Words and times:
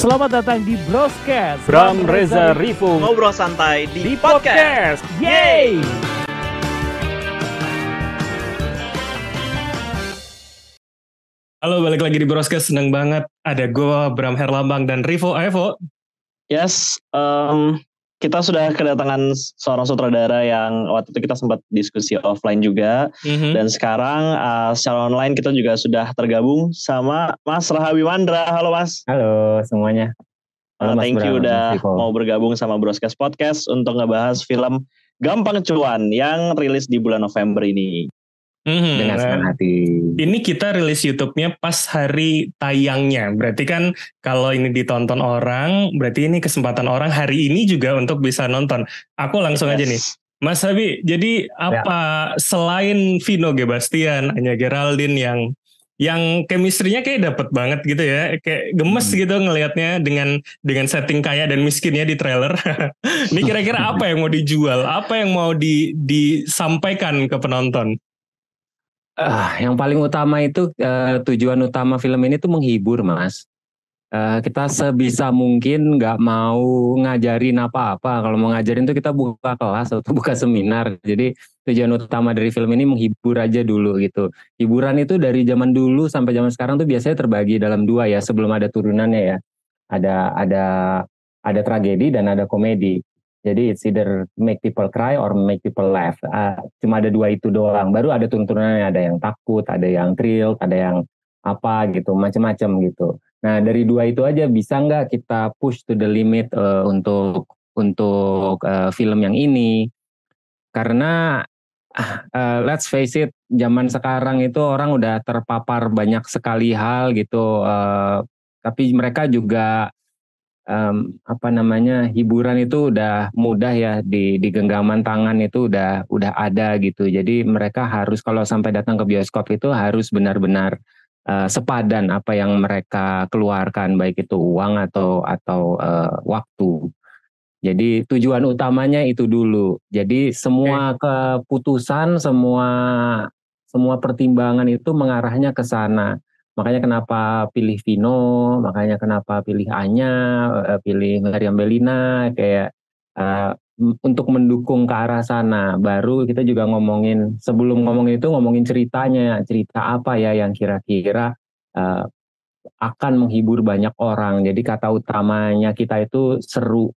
Selamat 0.00 0.32
datang 0.32 0.64
di 0.64 0.80
Broscast 0.88 1.68
Bram 1.68 2.08
Reza 2.08 2.56
Rivo 2.56 2.96
Ngobrol 3.04 3.36
santai 3.36 3.84
di, 3.92 4.00
di 4.00 4.14
podcast. 4.16 5.04
Yeay! 5.20 5.76
Halo 11.60 11.84
balik 11.84 12.00
lagi 12.00 12.16
di 12.16 12.24
Broscast. 12.24 12.72
Seneng 12.72 12.88
banget. 12.88 13.28
Ada 13.44 13.68
gue 13.68 14.00
Bram 14.16 14.40
Herlambang 14.40 14.88
dan 14.88 15.04
Rivo. 15.04 15.36
Evo 15.36 15.76
Yes, 16.48 16.96
um, 17.12 17.76
kita 18.20 18.44
sudah 18.44 18.76
kedatangan 18.76 19.32
seorang 19.56 19.88
sutradara 19.88 20.44
yang 20.44 20.84
waktu 20.92 21.08
itu 21.16 21.24
kita 21.24 21.32
sempat 21.32 21.64
diskusi 21.72 22.20
offline 22.20 22.60
juga 22.60 23.08
Mhm. 23.24 23.56
dan 23.56 23.66
sekarang 23.72 24.36
uh, 24.36 24.76
secara 24.76 25.08
online 25.08 25.32
kita 25.32 25.48
juga 25.56 25.72
sudah 25.80 26.12
tergabung 26.12 26.68
sama 26.76 27.32
Mas 27.48 27.72
Rahawi 27.72 28.04
Mandra. 28.04 28.44
Halo 28.44 28.76
Mas. 28.76 29.00
Halo 29.08 29.64
semuanya. 29.64 30.12
Uh, 30.76 30.92
Halo, 30.92 31.00
Mas 31.00 31.02
thank 31.02 31.20
you 31.24 31.40
udah 31.40 31.80
Mas 31.80 31.84
mau 31.84 32.12
bergabung 32.12 32.52
sama 32.60 32.76
Broadcast 32.76 33.16
Podcast 33.16 33.64
untuk 33.66 33.96
ngebahas 33.96 34.44
film 34.44 34.84
Gampang 35.24 35.64
Cuan 35.64 36.12
yang 36.12 36.56
rilis 36.60 36.88
di 36.88 37.00
bulan 37.00 37.24
November 37.24 37.64
ini. 37.64 38.04
Mhm. 38.68 38.94
Dengan 39.00 39.16
senang 39.16 39.44
hati. 39.48 39.72
Ini 40.20 40.36
kita 40.44 40.76
rilis 40.76 41.00
YouTube-nya 41.00 41.56
pas 41.64 41.88
hari 41.88 42.52
tayangnya. 42.60 43.32
Berarti 43.32 43.64
kan 43.64 43.96
kalau 44.20 44.52
ini 44.52 44.68
ditonton 44.68 45.24
orang, 45.24 45.96
berarti 45.96 46.28
ini 46.28 46.44
kesempatan 46.44 46.84
orang 46.84 47.08
hari 47.08 47.48
ini 47.48 47.64
juga 47.64 47.96
untuk 47.96 48.20
bisa 48.20 48.44
nonton. 48.44 48.84
Aku 49.16 49.40
langsung 49.40 49.72
aja 49.72 49.80
nih. 49.80 49.96
Yes. 49.96 50.20
Mas 50.40 50.64
Habi, 50.64 51.04
jadi 51.04 51.52
apa 51.56 52.32
selain 52.40 53.20
Vino 53.20 53.52
Gebastian, 53.52 54.32
Anya 54.36 54.56
Geraldine 54.56 55.16
yang 55.16 55.52
yang 56.00 56.48
chemistry-nya 56.48 57.04
kayak 57.04 57.28
dapet 57.28 57.52
banget 57.52 57.84
gitu 57.84 58.00
ya, 58.00 58.40
kayak 58.40 58.72
gemes 58.72 59.04
Hmm. 59.12 59.20
gitu 59.20 59.34
ngelihatnya 59.36 60.00
dengan 60.00 60.40
dengan 60.64 60.88
setting 60.88 61.20
kaya 61.20 61.44
dan 61.44 61.60
miskinnya 61.60 62.08
di 62.08 62.16
trailer. 62.16 62.56
Ini 63.36 63.40
kira-kira 63.44 63.92
apa 63.92 64.08
yang 64.08 64.24
mau 64.24 64.32
dijual, 64.32 64.80
apa 64.88 65.20
yang 65.20 65.36
mau 65.36 65.52
di, 65.52 65.92
disampaikan 65.92 67.28
ke 67.28 67.36
penonton? 67.36 68.00
Ah, 69.18 69.58
yang 69.60 69.74
paling 69.76 69.98
utama 70.00 70.40
itu 70.40 70.70
eh, 70.80 71.20
tujuan 71.26 71.58
utama 71.66 71.98
film 72.00 72.20
ini 72.24 72.36
tuh 72.40 72.50
menghibur, 72.50 73.02
Mas. 73.04 73.44
Eh, 74.10 74.38
kita 74.42 74.66
sebisa 74.66 75.30
mungkin 75.30 75.98
nggak 75.98 76.18
mau 76.18 76.62
ngajarin 76.98 77.62
apa-apa. 77.62 78.26
Kalau 78.26 78.36
mau 78.40 78.50
ngajarin 78.50 78.82
tuh 78.88 78.96
kita 78.98 79.14
buka 79.14 79.54
kelas 79.54 79.94
atau 79.94 80.12
buka 80.18 80.34
seminar. 80.34 80.98
Jadi 81.06 81.30
tujuan 81.68 81.90
utama 81.94 82.34
dari 82.34 82.50
film 82.50 82.70
ini 82.74 82.84
menghibur 82.90 83.38
aja 83.38 83.62
dulu 83.62 84.02
gitu. 84.02 84.34
Hiburan 84.58 84.98
itu 84.98 85.14
dari 85.20 85.46
zaman 85.46 85.70
dulu 85.70 86.10
sampai 86.10 86.34
zaman 86.34 86.50
sekarang 86.50 86.74
tuh 86.82 86.88
biasanya 86.90 87.16
terbagi 87.22 87.62
dalam 87.62 87.86
dua 87.86 88.10
ya 88.10 88.18
sebelum 88.18 88.50
ada 88.50 88.66
turunannya 88.66 89.22
ya. 89.22 89.36
Ada 89.90 90.14
ada 90.34 90.64
ada 91.46 91.60
tragedi 91.62 92.10
dan 92.10 92.26
ada 92.30 92.50
komedi. 92.50 92.98
Jadi 93.40 93.72
it's 93.72 93.88
either 93.88 94.28
make 94.36 94.60
people 94.60 94.88
cry 94.92 95.16
or 95.16 95.32
make 95.32 95.64
people 95.64 95.88
laugh. 95.88 96.20
Ah, 96.28 96.60
cuma 96.76 97.00
ada 97.00 97.08
dua 97.08 97.32
itu 97.32 97.48
doang. 97.48 97.88
Baru 97.88 98.12
ada 98.12 98.28
turun-turunannya, 98.28 98.92
ada 98.92 99.00
yang 99.00 99.16
takut, 99.16 99.64
ada 99.64 99.88
yang 99.88 100.12
thrill, 100.12 100.60
ada 100.60 100.76
yang 100.76 100.96
apa 101.40 101.88
gitu, 101.88 102.12
macam-macam 102.12 102.70
gitu. 102.84 103.16
Nah 103.40 103.64
dari 103.64 103.88
dua 103.88 104.04
itu 104.04 104.28
aja 104.28 104.44
bisa 104.44 104.76
nggak 104.76 105.08
kita 105.08 105.56
push 105.56 105.80
to 105.88 105.96
the 105.96 106.04
limit 106.04 106.52
eh, 106.52 106.84
untuk 106.84 107.48
untuk 107.72 108.60
eh, 108.60 108.92
film 108.92 109.24
yang 109.24 109.32
ini? 109.32 109.88
Karena 110.68 111.40
eh, 112.36 112.60
let's 112.68 112.84
face 112.92 113.16
it, 113.16 113.32
zaman 113.48 113.88
sekarang 113.88 114.44
itu 114.44 114.60
orang 114.60 114.92
udah 114.92 115.24
terpapar 115.24 115.88
banyak 115.88 116.28
sekali 116.28 116.76
hal 116.76 117.16
gitu. 117.16 117.64
eh, 117.64 118.20
tapi 118.60 118.92
mereka 118.92 119.24
juga 119.24 119.88
em, 120.70 121.18
apa 121.26 121.48
namanya 121.50 122.06
hiburan 122.14 122.62
itu 122.62 122.94
udah 122.94 123.34
mudah 123.34 123.74
ya 123.74 123.94
di 124.06 124.38
di 124.38 124.48
genggaman 124.54 125.02
tangan 125.02 125.42
itu 125.42 125.66
udah 125.66 126.06
udah 126.06 126.32
ada 126.38 126.78
gitu. 126.78 127.10
Jadi 127.10 127.42
mereka 127.42 127.90
harus 127.90 128.22
kalau 128.22 128.46
sampai 128.46 128.70
datang 128.70 128.94
ke 128.94 129.04
bioskop 129.04 129.50
itu 129.50 129.74
harus 129.74 130.14
benar-benar 130.14 130.78
eh, 131.26 131.48
sepadan 131.50 132.14
apa 132.14 132.38
yang 132.38 132.62
mereka 132.62 133.26
keluarkan 133.34 133.98
baik 133.98 134.22
itu 134.22 134.38
uang 134.38 134.78
atau 134.78 135.26
atau 135.26 135.74
eh, 135.82 136.14
waktu. 136.22 136.72
Jadi 137.60 138.08
tujuan 138.08 138.40
utamanya 138.48 139.04
itu 139.04 139.28
dulu. 139.28 139.76
Jadi 139.92 140.32
semua 140.32 140.96
keputusan 140.96 142.16
semua 142.16 142.68
semua 143.68 144.00
pertimbangan 144.00 144.66
itu 144.66 144.90
mengarahnya 144.96 145.52
ke 145.52 145.60
sana 145.62 146.18
Makanya 146.60 146.84
kenapa 146.84 147.48
pilih 147.56 147.80
Vino, 147.80 148.60
makanya 148.60 149.00
kenapa 149.00 149.40
pilih 149.40 149.64
Anya, 149.72 150.12
eh, 150.76 150.80
pilih 150.84 151.24
Meriam 151.24 151.56
Belina, 151.56 152.28
kayak 152.36 152.76
m- 153.80 153.96
untuk 154.04 154.28
mendukung 154.28 154.84
ke 154.84 154.92
arah 154.92 155.24
sana. 155.24 155.80
Baru 155.80 156.28
kita 156.28 156.44
juga 156.44 156.68
ngomongin, 156.68 157.40
sebelum 157.40 157.88
ngomongin 157.88 158.20
itu 158.20 158.28
ngomongin 158.28 158.68
ceritanya, 158.68 159.40
cerita 159.48 159.96
apa 159.96 160.20
ya 160.20 160.36
yang 160.36 160.52
kira-kira 160.52 161.32
eh, 161.72 162.04
akan 162.76 163.12
menghibur 163.24 163.64
banyak 163.64 163.96
orang. 163.96 164.44
Jadi 164.44 164.60
kata 164.60 164.92
utamanya 164.92 165.72
kita 165.72 166.04
itu 166.04 166.36
seru. 166.44 166.92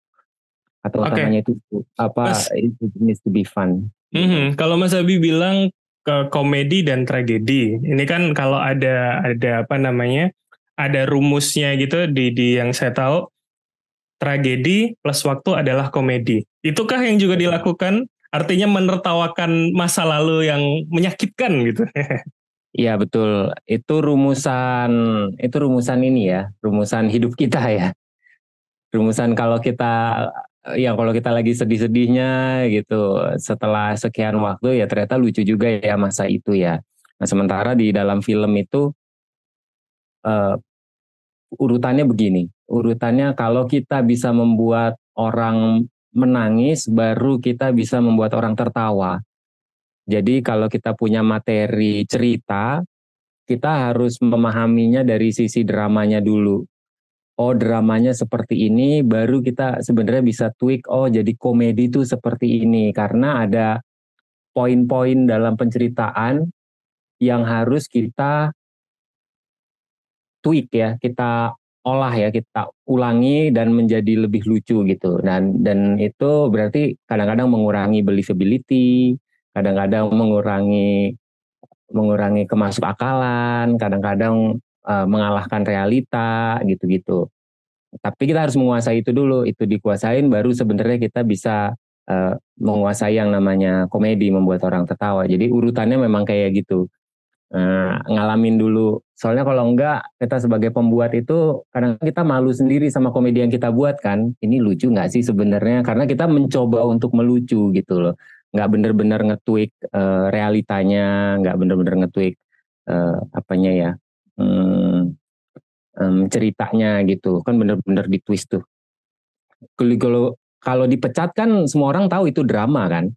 Kata 0.80 0.96
Oke. 0.96 1.06
utamanya 1.12 1.44
itu 1.44 1.52
apa? 2.00 2.32
Mas. 2.32 2.48
It 2.56 2.72
needs 2.96 3.20
to 3.20 3.28
be 3.28 3.44
fun. 3.44 3.92
Mhm. 4.16 4.56
Kalau 4.56 4.80
Mas 4.80 4.96
Abi 4.96 5.20
bilang 5.20 5.68
komedi 6.32 6.82
dan 6.86 7.06
tragedi, 7.08 7.78
ini 7.80 8.04
kan 8.04 8.32
kalau 8.36 8.58
ada 8.58 9.20
ada 9.24 9.64
apa 9.66 9.76
namanya, 9.76 10.32
ada 10.74 11.04
rumusnya 11.08 11.76
gitu 11.76 12.08
di 12.08 12.32
di 12.32 12.56
yang 12.60 12.72
saya 12.72 12.92
tahu 12.92 13.28
tragedi 14.20 14.94
plus 15.00 15.24
waktu 15.24 15.64
adalah 15.64 15.88
komedi. 15.88 16.44
Itukah 16.60 17.00
yang 17.00 17.16
juga 17.16 17.40
dilakukan? 17.40 18.04
Artinya 18.30 18.70
menertawakan 18.70 19.74
masa 19.74 20.06
lalu 20.06 20.46
yang 20.46 20.62
menyakitkan 20.92 21.52
gitu. 21.66 21.84
Iya 22.70 22.94
betul. 22.94 23.50
Itu 23.66 23.98
rumusan 23.98 24.90
itu 25.42 25.56
rumusan 25.58 26.06
ini 26.06 26.30
ya, 26.30 26.54
rumusan 26.62 27.10
hidup 27.10 27.34
kita 27.34 27.58
ya. 27.66 27.90
Rumusan 28.94 29.34
kalau 29.34 29.58
kita 29.58 29.90
ya 30.76 30.92
kalau 30.92 31.12
kita 31.16 31.30
lagi 31.32 31.56
sedih-sedihnya 31.56 32.64
gitu 32.68 33.16
setelah 33.40 33.96
sekian 33.96 34.36
waktu 34.40 34.84
ya 34.84 34.86
ternyata 34.90 35.16
lucu 35.16 35.40
juga 35.40 35.68
ya 35.68 35.96
masa 35.96 36.28
itu 36.28 36.52
ya. 36.56 36.80
Nah, 37.20 37.26
sementara 37.28 37.76
di 37.76 37.92
dalam 37.92 38.20
film 38.24 38.52
itu 38.56 38.92
eh, 40.24 40.56
urutannya 41.56 42.04
begini. 42.08 42.48
Urutannya 42.70 43.34
kalau 43.34 43.66
kita 43.66 44.00
bisa 44.06 44.30
membuat 44.30 44.96
orang 45.18 45.88
menangis 46.10 46.90
baru 46.90 47.38
kita 47.38 47.70
bisa 47.70 48.02
membuat 48.02 48.34
orang 48.34 48.54
tertawa. 48.58 49.22
Jadi 50.10 50.42
kalau 50.42 50.66
kita 50.66 50.98
punya 50.98 51.22
materi 51.22 52.02
cerita, 52.02 52.82
kita 53.46 53.90
harus 53.90 54.18
memahaminya 54.18 55.06
dari 55.06 55.30
sisi 55.30 55.62
dramanya 55.62 56.18
dulu. 56.18 56.66
Oh 57.40 57.56
dramanya 57.56 58.12
seperti 58.12 58.68
ini, 58.68 59.00
baru 59.00 59.40
kita 59.40 59.80
sebenarnya 59.80 60.20
bisa 60.20 60.46
tweak. 60.60 60.84
Oh 60.92 61.08
jadi 61.08 61.32
komedi 61.40 61.88
itu 61.88 62.04
seperti 62.04 62.60
ini 62.68 62.92
karena 62.92 63.48
ada 63.48 63.80
poin-poin 64.52 65.24
dalam 65.24 65.56
penceritaan 65.56 66.44
yang 67.16 67.42
harus 67.48 67.88
kita 67.88 68.52
tweak 70.44 70.68
ya, 70.68 71.00
kita 71.00 71.56
olah 71.88 72.12
ya, 72.12 72.28
kita 72.28 72.68
ulangi 72.84 73.48
dan 73.56 73.72
menjadi 73.72 74.28
lebih 74.28 74.44
lucu 74.44 74.84
gitu. 74.84 75.20
Dan 75.24 75.64
dan 75.64 75.96
itu 75.96 76.52
berarti 76.52 77.00
kadang-kadang 77.08 77.48
mengurangi 77.48 78.04
believability, 78.04 79.16
kadang-kadang 79.56 80.12
mengurangi 80.12 81.16
mengurangi 81.88 82.44
kemasuk 82.44 82.84
akalan, 82.84 83.80
kadang-kadang 83.80 84.60
eh, 84.86 85.06
mengalahkan 85.08 85.62
realita 85.66 86.60
gitu-gitu. 86.64 87.28
Tapi 87.90 88.22
kita 88.30 88.46
harus 88.46 88.54
menguasai 88.54 89.02
itu 89.02 89.10
dulu, 89.10 89.42
itu 89.42 89.66
dikuasain 89.66 90.22
baru 90.30 90.54
sebenarnya 90.54 90.98
kita 91.10 91.26
bisa 91.26 91.74
eh, 92.06 92.34
menguasai 92.60 93.18
yang 93.18 93.34
namanya 93.34 93.90
komedi 93.90 94.30
membuat 94.30 94.62
orang 94.66 94.86
tertawa. 94.86 95.26
Jadi 95.26 95.50
urutannya 95.50 95.98
memang 95.98 96.22
kayak 96.28 96.54
gitu. 96.64 96.86
Eh, 97.50 97.94
ngalamin 98.14 98.56
dulu. 98.62 99.02
Soalnya 99.18 99.42
kalau 99.42 99.74
enggak 99.74 100.06
kita 100.22 100.38
sebagai 100.38 100.70
pembuat 100.70 101.10
itu 101.18 101.66
kadang 101.74 101.98
kita 101.98 102.22
malu 102.22 102.54
sendiri 102.54 102.86
sama 102.94 103.10
komedi 103.10 103.42
yang 103.42 103.50
kita 103.50 103.74
buat 103.74 103.98
kan. 103.98 104.38
Ini 104.38 104.62
lucu 104.62 104.86
nggak 104.86 105.10
sih 105.10 105.22
sebenarnya? 105.26 105.82
Karena 105.82 106.06
kita 106.06 106.30
mencoba 106.30 106.86
untuk 106.86 107.10
melucu 107.18 107.74
gitu 107.74 107.96
loh 107.98 108.14
nggak 108.50 108.68
bener-bener 108.72 109.20
nge-tweak 109.30 109.70
eh, 109.94 110.26
realitanya, 110.34 111.38
nggak 111.38 111.56
bener-bener 111.60 111.94
nge-tweak 112.06 112.34
eh, 112.90 113.18
apanya 113.34 113.70
ya 113.70 113.90
em, 116.00 116.16
ceritanya 116.32 117.00
gitu, 117.06 117.42
kan 117.46 117.54
bener-bener 117.60 118.06
di 118.08 118.18
twist 118.22 118.50
tuh. 118.52 118.64
Kalau 119.76 120.36
kalau 120.60 120.84
dipecat 120.88 121.32
kan 121.36 121.64
semua 121.68 121.92
orang 121.92 122.08
tahu 122.08 122.28
itu 122.32 122.44
drama 122.44 122.88
kan, 122.88 123.12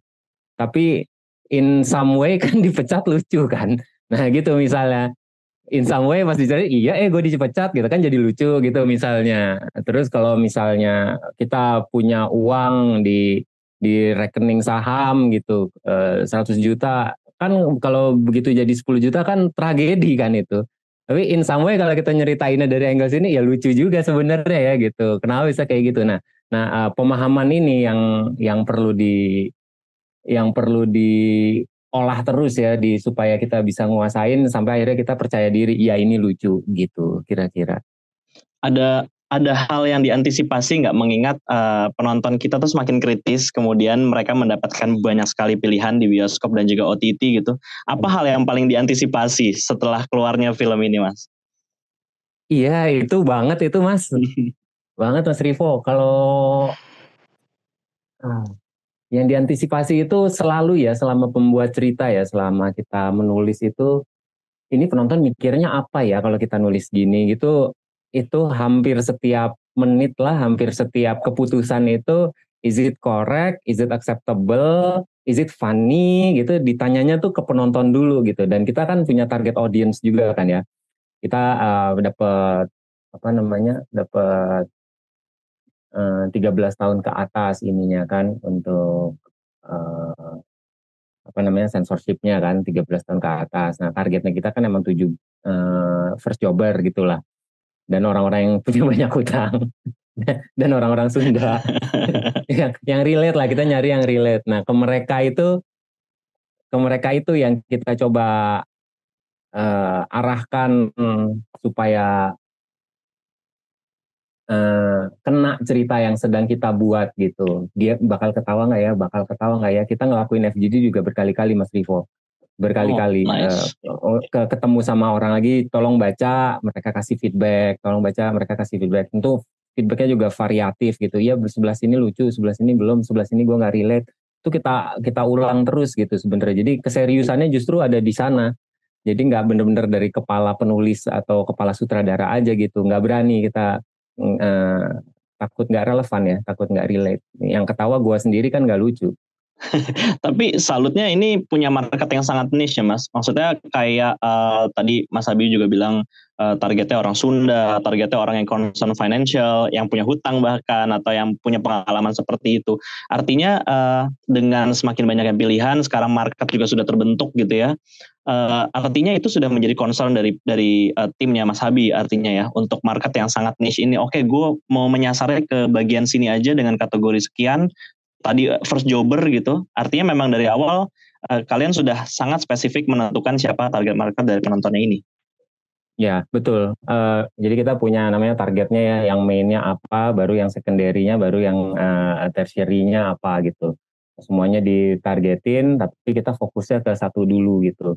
tapi 0.56 1.04
in 1.52 1.84
some 1.84 2.16
way 2.16 2.36
kan 2.44 2.60
dipecat 2.60 3.04
lucu 3.08 3.44
kan. 3.48 3.76
Nah 4.12 4.24
gitu 4.32 4.56
misalnya. 4.58 5.12
in 5.72 5.88
some 5.88 6.04
way 6.04 6.20
pas 6.28 6.36
dicari 6.36 6.68
iya 6.68 6.92
eh 7.00 7.08
gue 7.08 7.24
dipecat 7.24 7.72
gitu 7.72 7.88
kan 7.88 7.96
jadi 8.04 8.20
lucu 8.20 8.60
gitu 8.60 8.80
misalnya 8.84 9.56
terus 9.88 10.12
kalau 10.12 10.36
misalnya 10.36 11.16
kita 11.40 11.88
punya 11.88 12.28
uang 12.28 13.00
di 13.00 13.40
di 13.80 14.12
rekening 14.12 14.60
saham 14.60 15.32
gitu 15.32 15.72
eh, 15.88 16.28
100 16.28 16.60
juta 16.60 17.16
kan 17.40 17.52
kalau 17.80 18.12
begitu 18.12 18.52
jadi 18.52 18.68
10 18.68 19.04
juta 19.08 19.24
kan 19.24 19.48
tragedi 19.56 20.12
kan 20.20 20.36
itu 20.36 20.68
tapi 21.04 21.28
in 21.28 21.44
some 21.44 21.68
way 21.68 21.76
kalau 21.76 21.92
kita 21.92 22.16
nyeritainnya 22.16 22.64
dari 22.64 22.88
angle 22.88 23.12
sini 23.12 23.36
ya 23.36 23.44
lucu 23.44 23.76
juga 23.76 24.00
sebenarnya 24.00 24.60
ya 24.72 24.74
gitu. 24.80 25.20
Kenapa 25.20 25.52
bisa 25.52 25.68
kayak 25.68 25.92
gitu? 25.92 26.00
Nah 26.04 26.20
nah 26.48 26.64
uh, 26.86 26.90
pemahaman 26.92 27.48
ini 27.52 27.84
yang 27.84 28.00
yang 28.40 28.60
perlu 28.64 28.96
di 28.96 29.48
yang 30.24 30.56
perlu 30.56 30.88
diolah 30.88 32.20
terus 32.24 32.56
ya 32.56 32.80
di 32.80 32.96
supaya 32.96 33.36
kita 33.36 33.60
bisa 33.60 33.84
nguasain 33.84 34.48
sampai 34.48 34.80
akhirnya 34.80 34.96
kita 34.96 35.14
percaya 35.20 35.48
diri 35.52 35.76
ya 35.76 36.00
ini 36.00 36.16
lucu 36.16 36.64
gitu 36.72 37.20
kira-kira. 37.28 37.84
Ada 38.64 39.04
ada 39.34 39.52
hal 39.66 39.82
yang 39.90 40.06
diantisipasi 40.06 40.86
nggak 40.86 40.94
mengingat 40.94 41.36
uh, 41.50 41.90
penonton 41.98 42.38
kita 42.38 42.62
tuh 42.62 42.70
semakin 42.70 43.02
kritis 43.02 43.50
kemudian 43.50 44.06
mereka 44.06 44.30
mendapatkan 44.30 45.02
banyak 45.02 45.26
sekali 45.26 45.58
pilihan 45.58 45.98
di 45.98 46.06
bioskop 46.06 46.54
dan 46.54 46.70
juga 46.70 46.94
OTT 46.94 47.42
gitu. 47.42 47.58
Apa 47.90 48.06
hal 48.06 48.30
yang 48.30 48.46
paling 48.46 48.70
diantisipasi 48.70 49.58
setelah 49.58 50.06
keluarnya 50.08 50.54
film 50.54 50.78
ini 50.86 51.02
mas? 51.02 51.26
Iya 52.46 52.92
itu 52.92 53.26
banget 53.26 53.66
itu 53.66 53.78
mas. 53.82 54.06
Banget 55.00 55.26
mas 55.26 55.42
Rivo. 55.42 55.82
Kalau 55.82 56.70
ah, 58.22 58.46
yang 59.10 59.26
diantisipasi 59.26 60.06
itu 60.06 60.30
selalu 60.30 60.86
ya 60.86 60.94
selama 60.94 61.30
pembuat 61.34 61.74
cerita 61.74 62.06
ya 62.10 62.22
selama 62.22 62.70
kita 62.70 63.10
menulis 63.10 63.58
itu 63.62 64.06
ini 64.74 64.90
penonton 64.90 65.22
mikirnya 65.22 65.70
apa 65.70 66.02
ya 66.02 66.18
kalau 66.18 66.34
kita 66.34 66.58
nulis 66.58 66.90
gini 66.90 67.30
gitu 67.30 67.74
itu 68.14 68.46
hampir 68.46 69.02
setiap 69.02 69.58
menit 69.74 70.14
lah, 70.22 70.38
hampir 70.38 70.70
setiap 70.70 71.18
keputusan 71.26 71.90
itu 71.90 72.30
is 72.62 72.78
it 72.78 72.96
correct, 73.02 73.58
is 73.66 73.82
it 73.82 73.90
acceptable, 73.90 75.02
is 75.26 75.36
it 75.42 75.50
funny 75.50 76.38
gitu. 76.38 76.62
Ditanyanya 76.62 77.18
tuh 77.18 77.34
ke 77.34 77.42
penonton 77.42 77.90
dulu 77.90 78.22
gitu. 78.22 78.46
Dan 78.46 78.62
kita 78.62 78.86
kan 78.86 79.02
punya 79.02 79.26
target 79.26 79.58
audience 79.58 79.98
juga 79.98 80.30
kan 80.32 80.46
ya. 80.46 80.60
Kita 81.18 81.42
uh, 81.58 81.92
dapat 81.98 82.70
apa 83.14 83.28
namanya 83.34 83.82
dapat 83.90 84.70
uh, 85.94 86.24
13 86.30 86.54
tahun 86.78 86.98
ke 87.02 87.10
atas 87.10 87.66
ininya 87.66 88.06
kan 88.06 88.38
untuk 88.46 89.18
uh, 89.66 90.34
apa 91.24 91.40
namanya 91.40 91.72
censorshipnya 91.72 92.38
kan 92.38 92.62
13 92.62 92.86
tahun 92.86 93.18
ke 93.18 93.30
atas. 93.50 93.82
Nah 93.82 93.90
targetnya 93.90 94.30
kita 94.30 94.54
kan 94.54 94.62
emang 94.62 94.86
tujuh 94.86 95.10
uh, 95.50 96.14
first 96.22 96.38
jobber 96.38 96.78
gitulah 96.78 97.18
dan 97.84 98.02
orang-orang 98.08 98.40
yang 98.40 98.54
punya 98.64 98.82
banyak 98.92 99.10
hutang. 99.12 99.54
Dan 100.54 100.70
orang-orang 100.70 101.10
Sunda. 101.10 101.58
Yang 102.46 102.78
yang 102.86 103.02
relate 103.02 103.34
lah 103.34 103.50
kita 103.50 103.66
nyari 103.66 103.88
yang 103.90 104.04
relate. 104.06 104.46
Nah 104.46 104.62
ke 104.62 104.70
mereka 104.70 105.26
itu 105.26 105.58
ke 106.70 106.76
mereka 106.78 107.10
itu 107.10 107.34
yang 107.34 107.58
kita 107.66 107.98
coba 107.98 108.62
uh, 109.50 110.00
arahkan 110.06 110.94
hmm, 110.94 111.42
supaya 111.58 112.36
uh, 114.46 115.10
kena 115.26 115.58
cerita 115.66 115.98
yang 115.98 116.14
sedang 116.14 116.46
kita 116.46 116.70
buat 116.70 117.10
gitu. 117.18 117.66
Dia 117.74 117.98
bakal 117.98 118.30
ketawa 118.30 118.70
nggak 118.70 118.82
ya? 118.86 118.92
Bakal 118.94 119.22
ketawa 119.26 119.58
nggak 119.58 119.74
ya? 119.74 119.82
Kita 119.82 120.06
ngelakuin 120.06 120.46
FGD 120.54 120.74
juga 120.94 121.02
berkali-kali 121.02 121.58
Mas 121.58 121.74
Rivo 121.74 122.06
berkali-kali 122.54 123.26
oh, 123.26 123.34
nice. 123.34 123.74
uh, 123.82 124.22
ke, 124.30 124.46
ketemu 124.46 124.78
sama 124.86 125.10
orang 125.10 125.34
lagi 125.34 125.66
tolong 125.66 125.98
baca 125.98 126.62
mereka 126.62 126.94
kasih 126.94 127.18
feedback 127.18 127.82
tolong 127.82 127.98
baca 127.98 128.30
mereka 128.30 128.54
kasih 128.54 128.78
feedback. 128.78 129.10
Tentu 129.10 129.42
feedbacknya 129.74 130.08
juga 130.14 130.28
variatif 130.30 130.96
gitu. 131.02 131.18
Ya 131.18 131.34
sebelah 131.34 131.74
sini 131.74 131.98
lucu 131.98 132.30
sebelah 132.30 132.54
sini 132.54 132.78
belum 132.78 133.02
sebelah 133.02 133.26
sini 133.26 133.42
gue 133.42 133.56
nggak 133.58 133.74
relate. 133.74 134.06
Itu 134.40 134.48
kita 134.54 135.02
kita 135.02 135.22
ulang 135.26 135.66
terus 135.66 135.98
gitu 135.98 136.14
sebenarnya. 136.14 136.62
Jadi 136.62 136.72
keseriusannya 136.78 137.50
justru 137.50 137.82
ada 137.82 137.98
di 137.98 138.14
sana. 138.14 138.54
Jadi 139.04 139.20
nggak 139.20 139.44
bener-bener 139.50 139.86
dari 139.90 140.08
kepala 140.08 140.56
penulis 140.56 141.04
atau 141.10 141.44
kepala 141.44 141.74
sutradara 141.74 142.32
aja 142.32 142.54
gitu. 142.54 142.86
Nggak 142.86 143.02
berani 143.02 143.44
kita 143.44 143.82
uh, 144.22 144.88
takut 145.34 145.66
nggak 145.66 145.86
relevan 145.90 146.22
ya 146.22 146.36
takut 146.46 146.70
nggak 146.70 146.86
relate. 146.86 147.22
Yang 147.42 147.64
ketawa 147.74 147.98
gue 147.98 148.16
sendiri 148.16 148.48
kan 148.54 148.62
nggak 148.62 148.78
lucu 148.78 149.10
Tapi 150.24 150.58
salutnya 150.58 151.06
ini 151.08 151.40
punya 151.40 151.70
market 151.70 152.08
yang 152.10 152.26
sangat 152.26 152.50
niche 152.50 152.80
ya 152.80 152.84
mas. 152.84 153.06
Maksudnya 153.14 153.56
kayak 153.70 154.18
uh, 154.20 154.68
tadi 154.74 155.06
Mas 155.08 155.30
Abi 155.30 155.48
juga 155.48 155.70
bilang 155.70 156.04
uh, 156.38 156.54
targetnya 156.58 157.00
orang 157.00 157.16
Sunda, 157.16 157.78
targetnya 157.80 158.18
orang 158.18 158.42
yang 158.42 158.48
concern 158.48 158.92
financial, 158.98 159.70
yang 159.70 159.86
punya 159.86 160.02
hutang 160.02 160.42
bahkan 160.42 160.90
atau 160.90 161.14
yang 161.14 161.38
punya 161.40 161.62
pengalaman 161.62 162.12
seperti 162.12 162.60
itu. 162.60 162.76
Artinya 163.08 163.62
uh, 163.64 164.04
dengan 164.26 164.74
semakin 164.74 165.06
banyak 165.06 165.26
yang 165.32 165.38
pilihan, 165.38 165.76
sekarang 165.86 166.10
market 166.12 166.46
juga 166.50 166.66
sudah 166.68 166.84
terbentuk 166.84 167.30
gitu 167.38 167.54
ya. 167.54 167.70
Uh, 168.24 168.64
artinya 168.72 169.12
itu 169.12 169.28
sudah 169.28 169.52
menjadi 169.52 169.76
concern 169.76 170.16
dari 170.16 170.32
dari 170.48 170.88
uh, 170.96 171.12
timnya 171.20 171.44
Mas 171.44 171.60
Habi 171.60 171.92
artinya 171.92 172.32
ya 172.32 172.46
untuk 172.56 172.80
market 172.80 173.12
yang 173.12 173.28
sangat 173.28 173.52
niche 173.60 173.84
ini. 173.84 174.00
Oke, 174.00 174.20
okay, 174.20 174.22
gue 174.24 174.56
mau 174.72 174.88
menyasarnya 174.88 175.44
ke 175.44 175.68
bagian 175.68 176.08
sini 176.08 176.32
aja 176.32 176.56
dengan 176.56 176.80
kategori 176.80 177.20
sekian 177.20 177.68
tadi 178.24 178.48
eh, 178.48 178.60
first 178.64 178.88
jobber 178.88 179.20
gitu. 179.28 179.68
Artinya 179.76 180.16
memang 180.16 180.32
dari 180.32 180.48
awal 180.48 180.88
uh, 181.28 181.40
kalian 181.44 181.76
sudah 181.76 182.08
sangat 182.08 182.42
spesifik 182.48 182.88
menentukan 182.88 183.36
siapa 183.36 183.68
target 183.68 183.92
market 183.92 184.24
dari 184.24 184.40
penontonnya 184.40 184.80
ini. 184.80 184.98
Ya 185.94 186.26
betul. 186.34 186.74
Uh, 186.90 187.28
jadi 187.38 187.62
kita 187.62 187.72
punya 187.78 188.10
namanya 188.10 188.34
targetnya 188.34 188.82
ya, 188.82 188.98
yang 189.14 189.22
mainnya 189.22 189.62
apa, 189.62 190.10
baru 190.10 190.42
yang 190.42 190.50
secondary-nya, 190.50 191.14
baru 191.20 191.38
yang 191.38 191.58
uh, 191.78 192.26
tertiary-nya 192.34 193.14
apa 193.14 193.44
gitu. 193.46 193.78
Semuanya 194.18 194.58
ditargetin, 194.58 195.78
tapi 195.78 196.10
kita 196.18 196.34
fokusnya 196.34 196.82
ke 196.82 196.98
satu 196.98 197.22
dulu 197.22 197.62
gitu. 197.62 197.94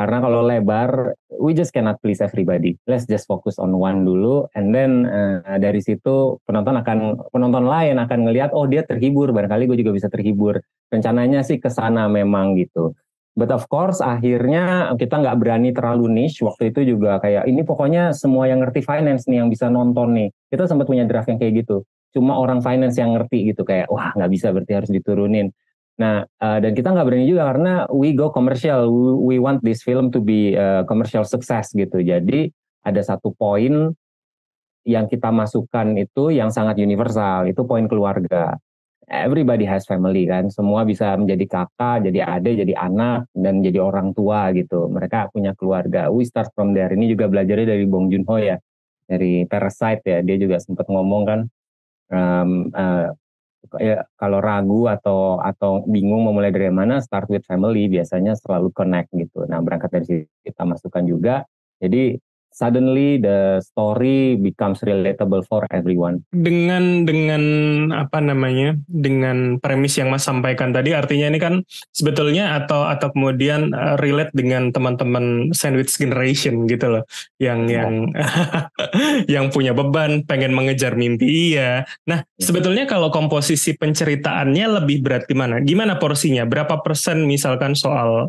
Karena 0.00 0.16
kalau 0.24 0.40
lebar, 0.40 1.12
we 1.44 1.52
just 1.52 1.76
cannot 1.76 2.00
please 2.00 2.24
everybody. 2.24 2.72
Let's 2.88 3.04
just 3.04 3.28
focus 3.28 3.60
on 3.60 3.76
one 3.76 4.08
dulu, 4.08 4.48
and 4.56 4.72
then 4.72 5.04
uh, 5.04 5.60
dari 5.60 5.84
situ 5.84 6.40
penonton 6.48 6.80
akan 6.80 7.28
penonton 7.28 7.68
lain 7.68 8.00
akan 8.00 8.24
ngelihat, 8.24 8.56
oh 8.56 8.64
dia 8.64 8.80
terhibur, 8.80 9.28
barangkali 9.28 9.68
gue 9.68 9.84
juga 9.84 9.92
bisa 9.92 10.08
terhibur. 10.08 10.56
Rencananya 10.88 11.44
sih 11.44 11.60
ke 11.60 11.68
sana 11.68 12.08
memang 12.08 12.56
gitu. 12.56 12.96
But 13.36 13.52
of 13.52 13.68
course 13.68 14.00
akhirnya 14.00 14.96
kita 14.96 15.20
nggak 15.20 15.36
berani 15.36 15.76
terlalu 15.76 16.08
niche. 16.08 16.40
Waktu 16.40 16.72
itu 16.72 16.96
juga 16.96 17.20
kayak 17.20 17.44
ini 17.44 17.60
pokoknya 17.60 18.16
semua 18.16 18.48
yang 18.48 18.64
ngerti 18.64 18.80
finance 18.80 19.28
nih 19.28 19.44
yang 19.44 19.52
bisa 19.52 19.68
nonton 19.68 20.16
nih. 20.16 20.28
Kita 20.48 20.64
sempat 20.64 20.88
punya 20.88 21.04
draft 21.04 21.28
yang 21.28 21.36
kayak 21.36 21.60
gitu. 21.60 21.84
Cuma 22.16 22.40
orang 22.40 22.64
finance 22.64 22.96
yang 22.96 23.12
ngerti 23.12 23.52
gitu 23.52 23.68
kayak 23.68 23.92
wah 23.92 24.16
nggak 24.16 24.30
bisa 24.32 24.48
berarti 24.48 24.72
harus 24.80 24.90
diturunin. 24.90 25.52
Nah, 26.00 26.24
uh, 26.24 26.58
dan 26.64 26.72
kita 26.72 26.96
nggak 26.96 27.06
berani 27.12 27.28
juga 27.28 27.44
karena 27.52 27.84
we 27.92 28.16
go 28.16 28.32
commercial, 28.32 28.88
we, 29.20 29.36
want 29.36 29.60
this 29.60 29.84
film 29.84 30.08
to 30.08 30.16
be 30.16 30.56
a 30.56 30.80
commercial 30.88 31.28
success 31.28 31.76
gitu. 31.76 32.00
Jadi 32.00 32.48
ada 32.80 33.04
satu 33.04 33.36
poin 33.36 33.92
yang 34.88 35.04
kita 35.12 35.28
masukkan 35.28 35.92
itu 36.00 36.32
yang 36.32 36.48
sangat 36.48 36.80
universal, 36.80 37.44
itu 37.44 37.60
poin 37.68 37.84
keluarga. 37.84 38.56
Everybody 39.10 39.68
has 39.68 39.84
family 39.84 40.24
kan, 40.24 40.48
semua 40.48 40.88
bisa 40.88 41.12
menjadi 41.20 41.44
kakak, 41.44 42.08
jadi 42.08 42.24
adik, 42.24 42.64
jadi 42.64 42.80
anak, 42.80 43.28
dan 43.36 43.60
jadi 43.60 43.84
orang 43.84 44.16
tua 44.16 44.54
gitu. 44.56 44.88
Mereka 44.88 45.34
punya 45.36 45.52
keluarga. 45.52 46.08
We 46.08 46.24
start 46.24 46.48
from 46.56 46.72
there. 46.72 46.88
Ini 46.96 47.12
juga 47.12 47.28
belajarnya 47.28 47.76
dari 47.76 47.84
Bong 47.84 48.08
Joon 48.08 48.24
Ho 48.24 48.40
ya, 48.40 48.56
dari 49.04 49.44
Parasite 49.44 50.06
ya. 50.06 50.18
Dia 50.24 50.36
juga 50.40 50.62
sempat 50.62 50.88
ngomong 50.88 51.22
kan, 51.28 51.40
um, 52.08 52.50
uh, 52.72 53.12
ya, 53.80 54.06
kalau 54.16 54.38
ragu 54.40 54.88
atau 54.88 55.38
atau 55.40 55.84
bingung 55.84 56.24
mau 56.24 56.32
mulai 56.34 56.50
dari 56.52 56.72
mana 56.72 56.98
start 57.04 57.28
with 57.28 57.44
family. 57.44 57.86
Biasanya 57.90 58.36
selalu 58.38 58.72
connect 58.72 59.12
gitu. 59.14 59.44
Nah 59.48 59.60
berangkat 59.60 59.90
dari 59.92 60.04
situ 60.06 60.34
kita 60.44 60.62
masukkan 60.64 61.04
juga. 61.04 61.34
Jadi 61.80 62.16
suddenly 62.60 63.16
the 63.16 63.64
story 63.64 64.36
becomes 64.36 64.84
relatable 64.84 65.40
for 65.48 65.64
everyone. 65.72 66.20
Dengan 66.28 67.08
dengan 67.08 67.42
apa 67.96 68.20
namanya? 68.20 68.76
Dengan 68.84 69.56
premis 69.56 69.96
yang 69.96 70.12
Mas 70.12 70.28
sampaikan 70.28 70.76
tadi 70.76 70.92
artinya 70.92 71.32
ini 71.32 71.40
kan 71.40 71.64
sebetulnya 71.96 72.60
atau 72.60 72.84
atau 72.84 73.08
kemudian 73.16 73.72
uh, 73.72 73.96
relate 73.96 74.36
dengan 74.36 74.68
teman-teman 74.68 75.56
sandwich 75.56 75.96
generation 75.96 76.68
gitu 76.68 77.00
loh. 77.00 77.04
Yang 77.40 77.60
oh. 77.64 77.72
yang 77.72 77.92
yang 79.40 79.46
punya 79.48 79.72
beban, 79.72 80.28
pengen 80.28 80.52
mengejar 80.52 80.92
mimpi 80.92 81.56
iya. 81.56 81.88
Nah, 82.04 82.20
ya. 82.20 82.44
sebetulnya 82.44 82.84
kalau 82.84 83.08
komposisi 83.08 83.72
penceritaannya 83.80 84.84
lebih 84.84 85.00
berat 85.00 85.24
di 85.24 85.32
mana? 85.32 85.64
Gimana 85.64 85.96
porsinya? 85.96 86.44
Berapa 86.44 86.84
persen 86.84 87.24
misalkan 87.24 87.72
soal 87.72 88.28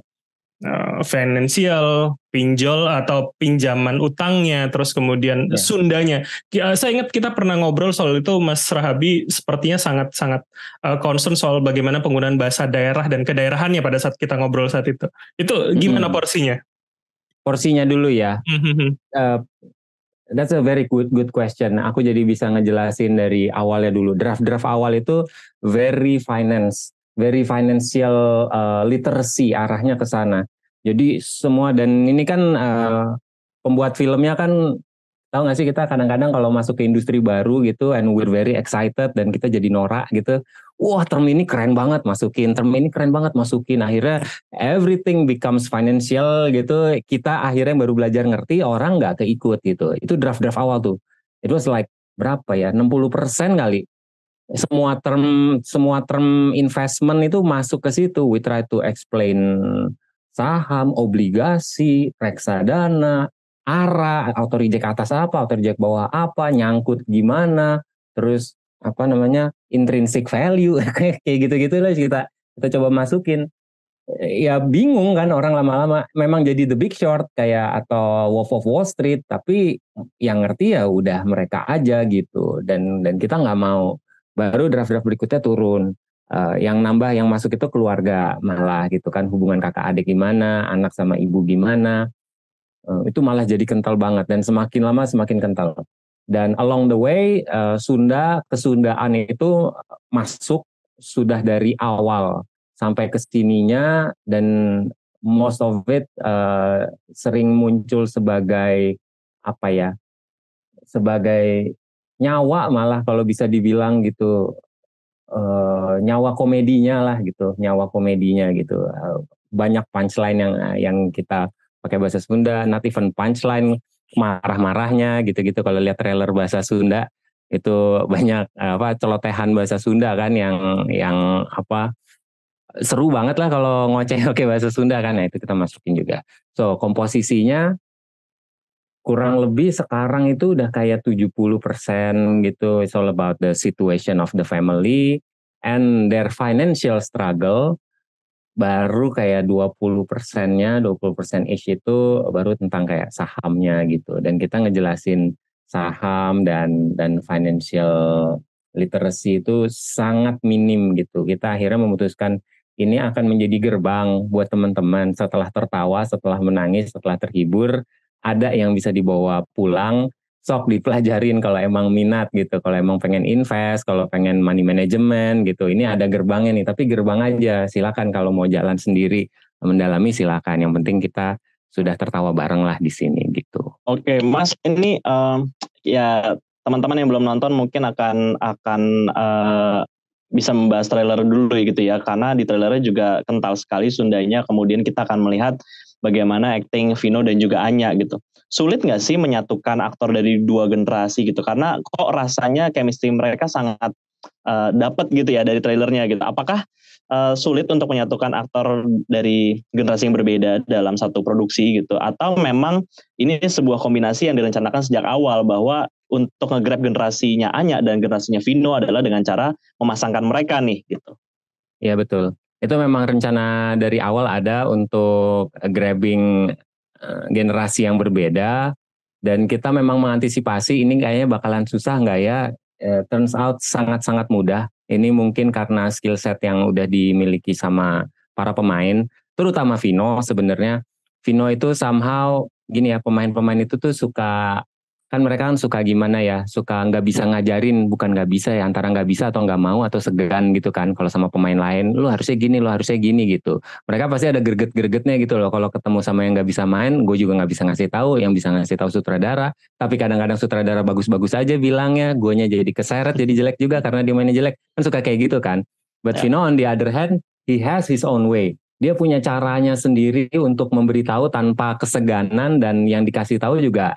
uh, 0.66 1.02
finansial, 1.06 2.18
pinjol 2.34 2.88
atau 2.88 3.36
pinjaman 3.38 4.02
utangnya, 4.02 4.72
terus 4.74 4.96
kemudian 4.96 5.52
ya. 5.52 5.58
Sundanya. 5.60 6.18
Ya, 6.50 6.74
saya 6.74 6.98
ingat 6.98 7.14
kita 7.14 7.36
pernah 7.36 7.60
ngobrol 7.60 7.92
soal 7.92 8.18
itu, 8.22 8.38
Mas 8.42 8.66
Rahabi 8.70 9.28
sepertinya 9.28 9.78
sangat-sangat 9.78 10.42
uh, 10.86 10.98
concern 11.02 11.38
soal 11.38 11.60
bagaimana 11.62 12.00
penggunaan 12.00 12.40
bahasa 12.40 12.66
daerah 12.66 13.06
dan 13.12 13.28
kedaerahannya 13.28 13.84
pada 13.84 13.98
saat 14.02 14.16
kita 14.16 14.40
ngobrol 14.40 14.72
saat 14.72 14.88
itu. 14.88 15.06
Itu 15.36 15.76
gimana 15.78 16.10
hmm. 16.10 16.16
porsinya? 16.16 16.58
porsinya 17.42 17.84
dulu 17.86 18.10
ya. 18.10 18.40
uh, 19.18 19.38
that's 20.32 20.54
a 20.54 20.62
very 20.64 20.88
good 20.88 21.10
good 21.12 21.34
question. 21.34 21.82
Aku 21.82 22.06
jadi 22.06 22.22
bisa 22.24 22.48
ngejelasin 22.50 23.18
dari 23.18 23.50
awalnya 23.52 23.92
dulu. 23.92 24.16
Draft-draft 24.16 24.66
awal 24.66 25.02
itu 25.02 25.26
very 25.60 26.22
finance, 26.22 26.94
very 27.22 27.46
financial 27.46 28.50
uh, 28.50 28.82
literacy 28.82 29.54
arahnya 29.54 29.94
ke 29.94 30.06
sana. 30.10 30.42
Jadi 30.82 31.22
semua 31.22 31.70
dan 31.78 32.10
ini 32.10 32.26
kan 32.26 32.42
uh, 32.58 33.14
pembuat 33.62 33.94
filmnya 33.94 34.34
kan 34.34 34.82
tahu 35.30 35.42
gak 35.46 35.58
sih 35.62 35.70
kita 35.70 35.86
kadang-kadang 35.86 36.34
kalau 36.34 36.50
masuk 36.50 36.82
ke 36.82 36.84
industri 36.84 37.22
baru 37.22 37.62
gitu 37.62 37.94
and 37.94 38.10
we're 38.12 38.28
very 38.28 38.58
excited 38.58 39.14
dan 39.14 39.30
kita 39.30 39.48
jadi 39.48 39.70
norak 39.72 40.10
gitu 40.12 40.42
wah 40.82 41.06
term 41.06 41.30
ini 41.30 41.46
keren 41.46 41.78
banget 41.78 42.02
masukin 42.04 42.58
term 42.58 42.74
ini 42.74 42.90
keren 42.90 43.14
banget 43.14 43.38
masukin. 43.38 43.86
Akhirnya 43.86 44.26
everything 44.58 45.30
becomes 45.30 45.70
financial 45.70 46.50
gitu 46.50 46.98
kita 47.06 47.46
akhirnya 47.46 47.78
baru 47.78 47.94
belajar 47.94 48.26
ngerti 48.26 48.66
orang 48.66 48.98
nggak 48.98 49.22
keikut 49.22 49.62
gitu. 49.62 49.94
Itu 50.02 50.18
draft-draft 50.18 50.58
awal 50.58 50.82
tuh. 50.82 50.98
It 51.46 51.54
was 51.54 51.70
like 51.70 51.88
berapa 52.18 52.52
ya 52.58 52.74
60% 52.74 53.56
kali 53.56 53.88
semua 54.56 55.00
term 55.00 55.58
semua 55.64 56.04
term 56.04 56.52
investment 56.56 57.24
itu 57.24 57.40
masuk 57.44 57.88
ke 57.88 57.92
situ. 57.92 58.28
We 58.28 58.44
try 58.44 58.68
to 58.68 58.84
explain 58.84 59.40
saham 60.32 60.96
obligasi 60.96 62.16
reksadana 62.20 63.32
arah, 63.66 64.34
auto 64.34 64.58
reject 64.58 64.84
atas 64.84 65.14
apa, 65.14 65.46
auto 65.46 65.54
reject 65.56 65.78
bawah 65.78 66.10
apa, 66.10 66.50
nyangkut 66.50 67.06
gimana, 67.06 67.86
terus 68.18 68.58
apa 68.82 69.06
namanya 69.06 69.54
intrinsic 69.70 70.26
value 70.26 70.82
kayak 70.98 71.22
gitu-gitu 71.24 71.78
lah 71.78 71.94
kita 71.94 72.28
kita 72.58 72.68
coba 72.78 72.90
masukin. 72.90 73.48
Ya 74.20 74.60
bingung 74.60 75.16
kan 75.16 75.32
orang 75.32 75.56
lama-lama. 75.56 76.04
Memang 76.18 76.44
jadi 76.44 76.68
the 76.68 76.76
big 76.76 76.92
short 76.92 77.30
kayak 77.38 77.86
atau 77.86 78.34
Wolf 78.34 78.52
of 78.52 78.66
Wall 78.68 78.84
Street 78.84 79.24
tapi 79.30 79.80
yang 80.20 80.44
ngerti 80.44 80.76
ya 80.76 80.90
udah 80.90 81.24
mereka 81.24 81.64
aja 81.70 82.04
gitu. 82.10 82.60
Dan 82.66 83.06
dan 83.06 83.22
kita 83.22 83.40
nggak 83.40 83.60
mau 83.62 83.96
baru 84.36 84.72
draft-draft 84.72 85.06
berikutnya 85.06 85.42
turun. 85.44 85.96
Uh, 86.32 86.56
yang 86.56 86.80
nambah 86.80 87.12
yang 87.12 87.28
masuk 87.28 87.60
itu 87.60 87.68
keluarga 87.68 88.40
malah 88.40 88.88
gitu 88.88 89.12
kan. 89.12 89.28
Hubungan 89.28 89.60
kakak 89.60 89.92
adik 89.92 90.08
gimana 90.08 90.68
anak 90.72 90.96
sama 90.96 91.20
ibu 91.20 91.44
gimana. 91.44 92.08
Uh, 92.88 93.04
itu 93.06 93.20
malah 93.20 93.44
jadi 93.44 93.62
kental 93.68 94.00
banget 94.00 94.26
dan 94.32 94.40
semakin 94.40 94.82
lama 94.88 95.04
semakin 95.04 95.44
kental. 95.44 95.76
Dan 96.32 96.56
along 96.56 96.88
the 96.88 96.96
way 96.96 97.44
uh, 97.52 97.76
Sunda 97.76 98.40
kesundaan 98.48 99.28
itu 99.28 99.76
masuk 100.08 100.64
sudah 100.96 101.44
dari 101.44 101.76
awal 101.82 102.48
sampai 102.80 103.12
ke 103.12 103.20
sininya 103.20 104.16
dan 104.24 104.46
most 105.22 105.60
of 105.62 105.86
it 105.92 106.10
uh, 106.24 106.90
sering 107.14 107.54
muncul 107.54 108.10
sebagai 108.10 108.98
apa 109.42 109.68
ya 109.70 109.90
sebagai 110.86 111.78
nyawa 112.22 112.70
malah 112.70 113.02
kalau 113.02 113.26
bisa 113.26 113.50
dibilang 113.50 114.06
gitu 114.06 114.54
uh, 115.34 115.98
nyawa 115.98 116.38
komedinya 116.38 117.02
lah 117.02 117.18
gitu 117.26 117.58
nyawa 117.58 117.90
komedinya 117.90 118.54
gitu. 118.54 118.86
Uh, 118.86 119.26
banyak 119.52 119.84
punchline 119.92 120.40
yang 120.40 120.54
yang 120.80 120.98
kita 121.12 121.52
pakai 121.84 121.98
bahasa 121.98 122.22
Sunda, 122.22 122.64
not 122.64 122.86
even 122.88 123.12
punchline 123.12 123.82
marah-marahnya 124.16 125.26
gitu-gitu. 125.28 125.60
Kalau 125.66 125.82
lihat 125.82 126.00
trailer 126.00 126.30
bahasa 126.32 126.62
Sunda 126.64 127.10
itu 127.52 128.00
banyak 128.08 128.48
apa 128.56 128.96
celotehan 128.96 129.52
bahasa 129.52 129.76
Sunda 129.76 130.16
kan 130.16 130.32
yang 130.32 130.88
yang 130.88 131.44
apa 131.52 131.92
seru 132.80 133.12
banget 133.12 133.36
lah 133.36 133.52
kalau 133.52 133.92
ngoceh 133.92 134.24
oke 134.32 134.44
bahasa 134.48 134.72
Sunda 134.72 135.04
kan. 135.04 135.20
Nah 135.20 135.28
itu 135.28 135.36
kita 135.42 135.52
masukin 135.52 136.00
juga. 136.00 136.24
So 136.56 136.80
komposisinya 136.80 137.76
kurang 139.02 139.42
lebih 139.42 139.74
sekarang 139.74 140.30
itu 140.30 140.54
udah 140.54 140.70
kayak 140.70 141.02
70% 141.02 142.46
gitu 142.46 142.86
it's 142.86 142.94
all 142.94 143.10
about 143.10 143.36
the 143.42 143.58
situation 143.58 144.22
of 144.22 144.30
the 144.38 144.46
family 144.46 145.22
and 145.66 146.14
their 146.14 146.30
financial 146.30 147.02
struggle 147.02 147.82
baru 148.52 149.10
kayak 149.16 149.48
20 149.48 150.04
persennya, 150.04 150.84
20 150.84 151.18
persen 151.18 151.42
ish 151.48 151.72
itu 151.72 152.22
baru 152.30 152.54
tentang 152.60 152.84
kayak 152.84 153.10
sahamnya 153.16 153.84
gitu. 153.88 154.20
Dan 154.20 154.36
kita 154.38 154.60
ngejelasin 154.62 155.36
saham 155.66 156.44
dan 156.44 156.92
dan 157.00 157.24
financial 157.24 158.38
literacy 158.76 159.40
itu 159.40 159.72
sangat 159.72 160.40
minim 160.44 160.96
gitu. 161.00 161.24
Kita 161.24 161.56
akhirnya 161.56 161.80
memutuskan 161.80 162.44
ini 162.80 163.00
akan 163.00 163.26
menjadi 163.28 163.72
gerbang 163.72 164.28
buat 164.28 164.48
teman-teman 164.52 165.16
setelah 165.16 165.48
tertawa, 165.52 166.04
setelah 166.04 166.40
menangis, 166.44 166.92
setelah 166.92 167.16
terhibur, 167.20 167.84
ada 168.22 168.54
yang 168.54 168.78
bisa 168.78 168.94
dibawa 168.94 169.42
pulang 169.54 170.10
sok 170.42 170.66
dipelajarin 170.74 171.38
kalau 171.38 171.62
emang 171.62 171.94
minat 171.94 172.26
gitu, 172.34 172.58
kalau 172.66 172.74
emang 172.74 172.98
pengen 172.98 173.22
invest, 173.30 173.86
kalau 173.86 174.10
pengen 174.10 174.42
money 174.42 174.66
management 174.66 175.46
gitu. 175.46 175.70
Ini 175.70 175.94
ada 175.94 176.10
gerbangnya 176.10 176.50
nih, 176.58 176.66
tapi 176.66 176.90
gerbang 176.90 177.22
aja. 177.22 177.70
Silakan 177.70 178.10
kalau 178.10 178.34
mau 178.34 178.50
jalan 178.50 178.74
sendiri 178.74 179.30
mendalami 179.62 180.10
silakan. 180.10 180.66
Yang 180.66 180.74
penting 180.82 180.98
kita 180.98 181.38
sudah 181.70 181.94
tertawa 181.94 182.34
bareng 182.34 182.66
lah 182.66 182.82
di 182.82 182.90
sini 182.90 183.30
gitu. 183.30 183.70
Oke, 183.86 184.18
Mas, 184.26 184.58
ini 184.66 184.98
um, 185.06 185.46
ya 185.86 186.34
teman-teman 186.66 186.98
yang 186.98 187.10
belum 187.14 187.26
nonton 187.26 187.54
mungkin 187.54 187.86
akan 187.86 188.42
akan 188.42 188.82
uh, 189.14 189.80
bisa 190.34 190.58
membahas 190.58 190.90
trailer 190.90 191.22
dulu 191.22 191.54
gitu 191.54 191.86
ya, 191.86 192.02
karena 192.02 192.34
di 192.34 192.50
trailernya 192.50 192.82
juga 192.82 193.08
kental 193.30 193.54
sekali 193.54 193.94
Sundanya. 193.94 194.42
Kemudian 194.50 194.82
kita 194.82 195.06
akan 195.06 195.22
melihat 195.22 195.62
bagaimana 196.02 196.58
acting 196.58 196.98
Vino 196.98 197.22
dan 197.22 197.38
juga 197.38 197.62
Anya 197.64 197.94
gitu. 197.96 198.20
Sulit 198.52 198.84
nggak 198.84 199.00
sih 199.00 199.16
menyatukan 199.16 199.80
aktor 199.80 200.12
dari 200.12 200.44
dua 200.44 200.68
generasi 200.68 201.24
gitu? 201.24 201.40
Karena 201.40 201.80
kok 201.80 202.12
rasanya 202.12 202.68
chemistry 202.74 203.08
mereka 203.14 203.48
sangat 203.48 203.96
uh, 204.44 204.76
dapat 204.76 205.08
gitu 205.16 205.32
ya 205.32 205.48
dari 205.48 205.64
trailernya 205.64 206.12
gitu. 206.12 206.20
Apakah 206.20 206.68
uh, 207.14 207.32
sulit 207.38 207.72
untuk 207.72 207.88
menyatukan 207.88 208.36
aktor 208.36 208.84
dari 209.08 209.64
generasi 209.72 210.12
yang 210.12 210.16
berbeda 210.20 210.68
dalam 210.68 211.00
satu 211.00 211.24
produksi 211.24 211.80
gitu? 211.80 211.96
Atau 211.96 212.36
memang 212.36 212.84
ini 213.16 213.40
sebuah 213.40 213.80
kombinasi 213.80 214.28
yang 214.28 214.36
direncanakan 214.36 214.84
sejak 214.84 215.08
awal 215.08 215.48
bahwa 215.48 215.88
untuk 216.12 216.52
nge-grab 216.52 216.84
generasinya 216.84 217.56
Anya 217.56 217.80
dan 217.80 218.04
generasinya 218.04 218.44
Vino 218.44 218.76
adalah 218.76 219.00
dengan 219.00 219.24
cara 219.24 219.56
memasangkan 219.80 220.28
mereka 220.28 220.60
nih 220.60 220.84
gitu. 220.92 221.16
Iya 221.80 221.96
betul 221.96 222.41
itu 222.62 222.76
memang 222.78 223.10
rencana 223.10 223.74
dari 223.74 223.98
awal 223.98 224.30
ada 224.30 224.70
untuk 224.70 225.50
grabbing 225.58 226.54
eh, 227.02 227.26
generasi 227.34 227.90
yang 227.90 227.98
berbeda. 227.98 228.78
Dan 229.22 229.46
kita 229.46 229.70
memang 229.70 230.02
mengantisipasi 230.02 230.82
ini 230.82 230.98
kayaknya 231.02 231.30
bakalan 231.30 231.66
susah 231.66 231.98
nggak 232.02 232.20
ya? 232.22 232.40
Eh, 232.82 233.02
turns 233.10 233.34
out 233.34 233.62
sangat-sangat 233.62 234.30
mudah. 234.30 234.70
Ini 234.86 235.10
mungkin 235.10 235.50
karena 235.50 235.90
skill 235.90 236.18
set 236.18 236.42
yang 236.46 236.70
udah 236.70 236.86
dimiliki 236.86 237.54
sama 237.54 238.06
para 238.38 238.54
pemain 238.54 239.06
terutama 239.38 239.78
Vino 239.78 240.22
sebenarnya. 240.22 240.86
Vino 241.26 241.50
itu 241.50 241.74
somehow 241.74 242.46
gini 242.70 242.94
ya 242.94 243.00
pemain-pemain 243.02 243.62
itu 243.62 243.78
tuh 243.78 243.94
suka 243.94 244.64
kan 245.12 245.20
mereka 245.20 245.52
kan 245.52 245.60
suka 245.60 245.84
gimana 245.84 246.24
ya, 246.24 246.48
suka 246.48 246.88
nggak 246.88 247.04
bisa 247.04 247.28
ngajarin, 247.28 247.92
bukan 247.92 248.16
nggak 248.16 248.32
bisa 248.32 248.56
ya, 248.56 248.64
antara 248.64 248.88
nggak 248.88 249.04
bisa 249.04 249.28
atau 249.28 249.44
nggak 249.44 249.60
mau 249.60 249.84
atau 249.84 250.00
segan 250.00 250.56
gitu 250.56 250.72
kan. 250.72 250.96
Kalau 250.96 251.12
sama 251.12 251.28
pemain 251.28 251.60
lain, 251.60 251.92
lu 251.92 252.08
harusnya 252.08 252.40
gini, 252.40 252.64
lu 252.64 252.72
harusnya 252.72 252.96
gini 252.96 253.28
gitu. 253.28 253.60
Mereka 253.92 254.08
pasti 254.08 254.32
ada 254.32 254.40
gerget-gergetnya 254.40 255.20
gitu 255.20 255.36
loh. 255.36 255.52
Kalau 255.52 255.68
ketemu 255.68 256.00
sama 256.00 256.24
yang 256.24 256.40
nggak 256.40 256.48
bisa 256.48 256.64
main, 256.64 257.04
gue 257.04 257.18
juga 257.20 257.44
nggak 257.44 257.52
bisa 257.52 257.68
ngasih 257.68 257.92
tahu. 257.92 258.24
Yang 258.24 258.32
bisa 258.40 258.48
ngasih 258.56 258.76
tahu 258.80 258.90
sutradara, 258.90 259.52
tapi 259.76 260.00
kadang-kadang 260.00 260.40
sutradara 260.40 260.80
bagus-bagus 260.80 261.36
aja 261.36 261.60
bilangnya, 261.60 262.16
guanya 262.16 262.48
jadi 262.48 262.72
keseret, 262.72 263.20
jadi 263.20 263.36
jelek 263.36 263.60
juga 263.60 263.84
karena 263.84 264.08
dia 264.08 264.16
mainnya 264.16 264.32
jelek. 264.32 264.56
Kan 264.80 264.82
suka 264.88 265.04
kayak 265.04 265.28
gitu 265.28 265.44
kan. 265.44 265.68
But 266.08 266.24
yeah. 266.24 266.32
Vino 266.32 266.40
on 266.40 266.56
the 266.56 266.64
other 266.64 266.88
hand, 266.88 267.20
he 267.44 267.60
has 267.60 267.92
his 267.92 268.08
own 268.08 268.32
way 268.32 268.56
dia 268.82 268.98
punya 268.98 269.22
caranya 269.22 269.78
sendiri 269.78 270.26
untuk 270.42 270.74
memberitahu 270.74 271.30
tanpa 271.30 271.78
keseganan 271.78 272.58
dan 272.58 272.90
yang 272.90 273.06
dikasih 273.06 273.38
tahu 273.38 273.62
juga 273.62 273.94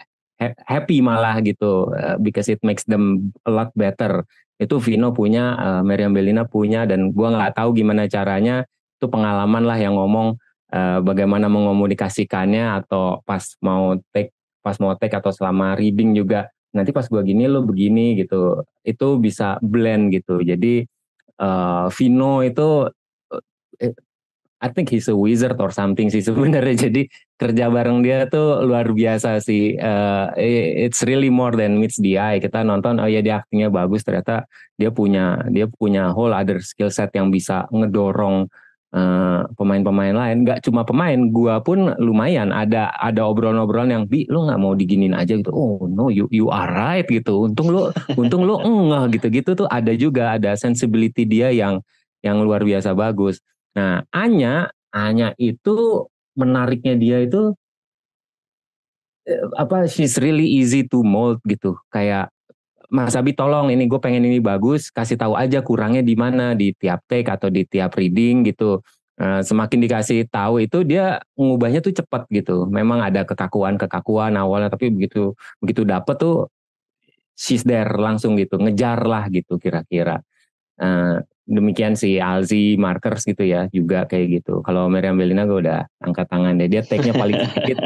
happy 0.69 1.01
malah 1.01 1.41
gitu 1.41 1.89
uh, 1.89 2.21
because 2.21 2.53
it 2.53 2.61
makes 2.61 2.85
them 2.85 3.33
a 3.49 3.51
lot 3.51 3.73
better. 3.73 4.29
Itu 4.61 4.79
Vino 4.79 5.11
punya, 5.17 5.57
uh, 5.57 5.83
Meriam 5.83 6.13
Belina 6.13 6.45
punya 6.45 6.85
dan 6.85 7.11
gua 7.17 7.33
nggak 7.33 7.57
tahu 7.57 7.73
gimana 7.81 8.05
caranya. 8.05 8.69
Itu 9.01 9.09
pengalaman 9.09 9.65
lah 9.65 9.81
yang 9.81 9.97
ngomong 9.97 10.37
uh, 10.71 10.99
bagaimana 11.01 11.49
mengomunikasikannya 11.49 12.85
atau 12.85 13.25
pas 13.25 13.43
mau 13.65 13.97
take 14.13 14.31
pas 14.61 14.77
mau 14.77 14.93
take 15.01 15.17
atau 15.17 15.33
selama 15.33 15.77
reading 15.77 16.17
juga 16.17 16.49
nanti 16.77 16.93
pas 16.93 17.09
gua 17.09 17.25
gini 17.25 17.49
lo 17.49 17.65
begini 17.65 18.21
gitu. 18.21 18.61
Itu 18.85 19.17
bisa 19.17 19.57
blend 19.65 20.13
gitu. 20.13 20.45
Jadi 20.45 20.85
uh, 21.41 21.89
Vino 21.89 22.45
itu 22.45 22.87
I 24.63 24.73
think 24.73 24.89
he's 24.89 25.11
a 25.11 25.17
wizard 25.17 25.59
or 25.59 25.69
something 25.75 26.09
sih 26.09 26.23
sebenarnya. 26.29 26.89
Jadi 26.89 27.11
kerja 27.35 27.69
bareng 27.69 28.01
dia 28.01 28.31
tuh 28.31 28.63
luar 28.63 28.89
biasa 28.95 29.43
sih. 29.43 29.77
Uh, 29.77 30.33
it's 30.39 31.03
really 31.03 31.29
more 31.29 31.53
than 31.53 31.77
meets 31.77 31.99
the 31.99 32.17
eye. 32.17 32.39
Kita 32.39 32.63
nonton 32.63 33.03
oh 33.03 33.09
ya 33.11 33.21
dia 33.21 33.43
aktingnya 33.43 33.69
bagus. 33.69 34.07
Ternyata 34.07 34.47
dia 34.79 34.89
punya 34.95 35.43
dia 35.51 35.67
punya 35.67 36.15
whole 36.15 36.33
other 36.33 36.63
skill 36.65 36.89
set 36.89 37.13
yang 37.13 37.29
bisa 37.29 37.67
ngedorong 37.71 38.49
eh, 38.95 39.43
pemain-pemain 39.59 40.15
lain. 40.17 40.37
Nggak 40.47 40.65
cuma 40.65 40.87
pemain 40.87 41.19
gua 41.29 41.61
pun 41.61 41.93
lumayan. 42.01 42.55
Ada 42.55 42.95
ada 42.95 43.27
obrolan-obrolan 43.29 43.91
yang 43.93 44.05
bi 44.09 44.25
lu 44.31 44.49
nggak 44.49 44.61
mau 44.63 44.73
diginin 44.73 45.13
aja 45.13 45.35
gitu? 45.37 45.53
Oh 45.53 45.85
no 45.91 46.09
you 46.09 46.31
you 46.33 46.49
are 46.49 46.71
right 46.73 47.05
gitu. 47.05 47.51
Untung 47.51 47.69
lu 47.69 47.91
untung 48.21 48.47
lu 48.49 48.57
enggak 48.63 49.21
gitu-gitu 49.21 49.67
tuh 49.67 49.69
ada 49.69 49.93
juga. 49.93 50.39
Ada 50.39 50.57
sensibility 50.57 51.29
dia 51.29 51.53
yang 51.53 51.85
yang 52.25 52.41
luar 52.41 52.65
biasa 52.65 52.97
bagus 52.97 53.45
nah 53.75 54.07
Anya 54.15 54.71
Anya 54.95 55.35
itu 55.39 56.07
menariknya 56.39 56.95
dia 56.95 57.19
itu 57.23 57.55
eh, 59.27 59.45
apa 59.59 59.87
she's 59.91 60.19
really 60.19 60.47
easy 60.47 60.87
to 60.87 61.03
mold 61.03 61.43
gitu 61.47 61.79
kayak 61.91 62.31
Mas 62.95 63.19
Abi 63.19 63.35
tolong 63.35 63.75
ini 63.75 63.91
gue 63.91 63.99
pengen 63.99 64.23
ini 64.23 64.39
bagus 64.39 64.89
kasih 64.95 65.19
tahu 65.19 65.35
aja 65.35 65.59
kurangnya 65.67 66.05
di 66.05 66.15
mana 66.15 66.55
di 66.55 66.71
tiap 66.79 67.03
take 67.11 67.27
atau 67.27 67.51
di 67.51 67.67
tiap 67.67 67.99
reading 67.99 68.47
gitu 68.47 68.79
Nah, 69.15 69.47
semakin 69.47 69.79
dikasih 69.87 70.27
tahu 70.27 70.67
itu 70.67 70.83
dia 70.83 71.23
mengubahnya 71.39 71.79
tuh 71.87 71.95
cepat 71.95 72.27
gitu. 72.35 72.67
Memang 72.67 72.99
ada 72.99 73.23
kekakuan 73.23 73.79
kekakuan 73.79 74.35
awalnya, 74.35 74.75
tapi 74.75 74.91
begitu 74.91 75.39
begitu 75.63 75.87
dapet 75.87 76.19
tuh 76.19 76.51
she's 77.39 77.63
there 77.63 77.95
langsung 77.95 78.35
gitu, 78.35 78.59
ngejar 78.59 79.07
lah 79.07 79.31
gitu 79.31 79.59
kira-kira. 79.63 80.19
Nah, 80.79 81.23
demikian 81.45 81.93
si 81.95 82.17
Alzi 82.17 82.77
Markers 82.81 83.29
gitu 83.29 83.45
ya 83.45 83.69
juga 83.71 84.09
kayak 84.09 84.43
gitu. 84.43 84.65
Kalau 84.65 84.89
Miriam 84.89 85.17
Belina 85.17 85.45
gue 85.45 85.61
udah 85.65 85.85
angkat 86.01 86.27
tangan 86.29 86.57
deh. 86.57 86.69
Dia 86.69 86.81
take-nya 86.85 87.15
paling 87.15 87.37
sedikit. 87.53 87.79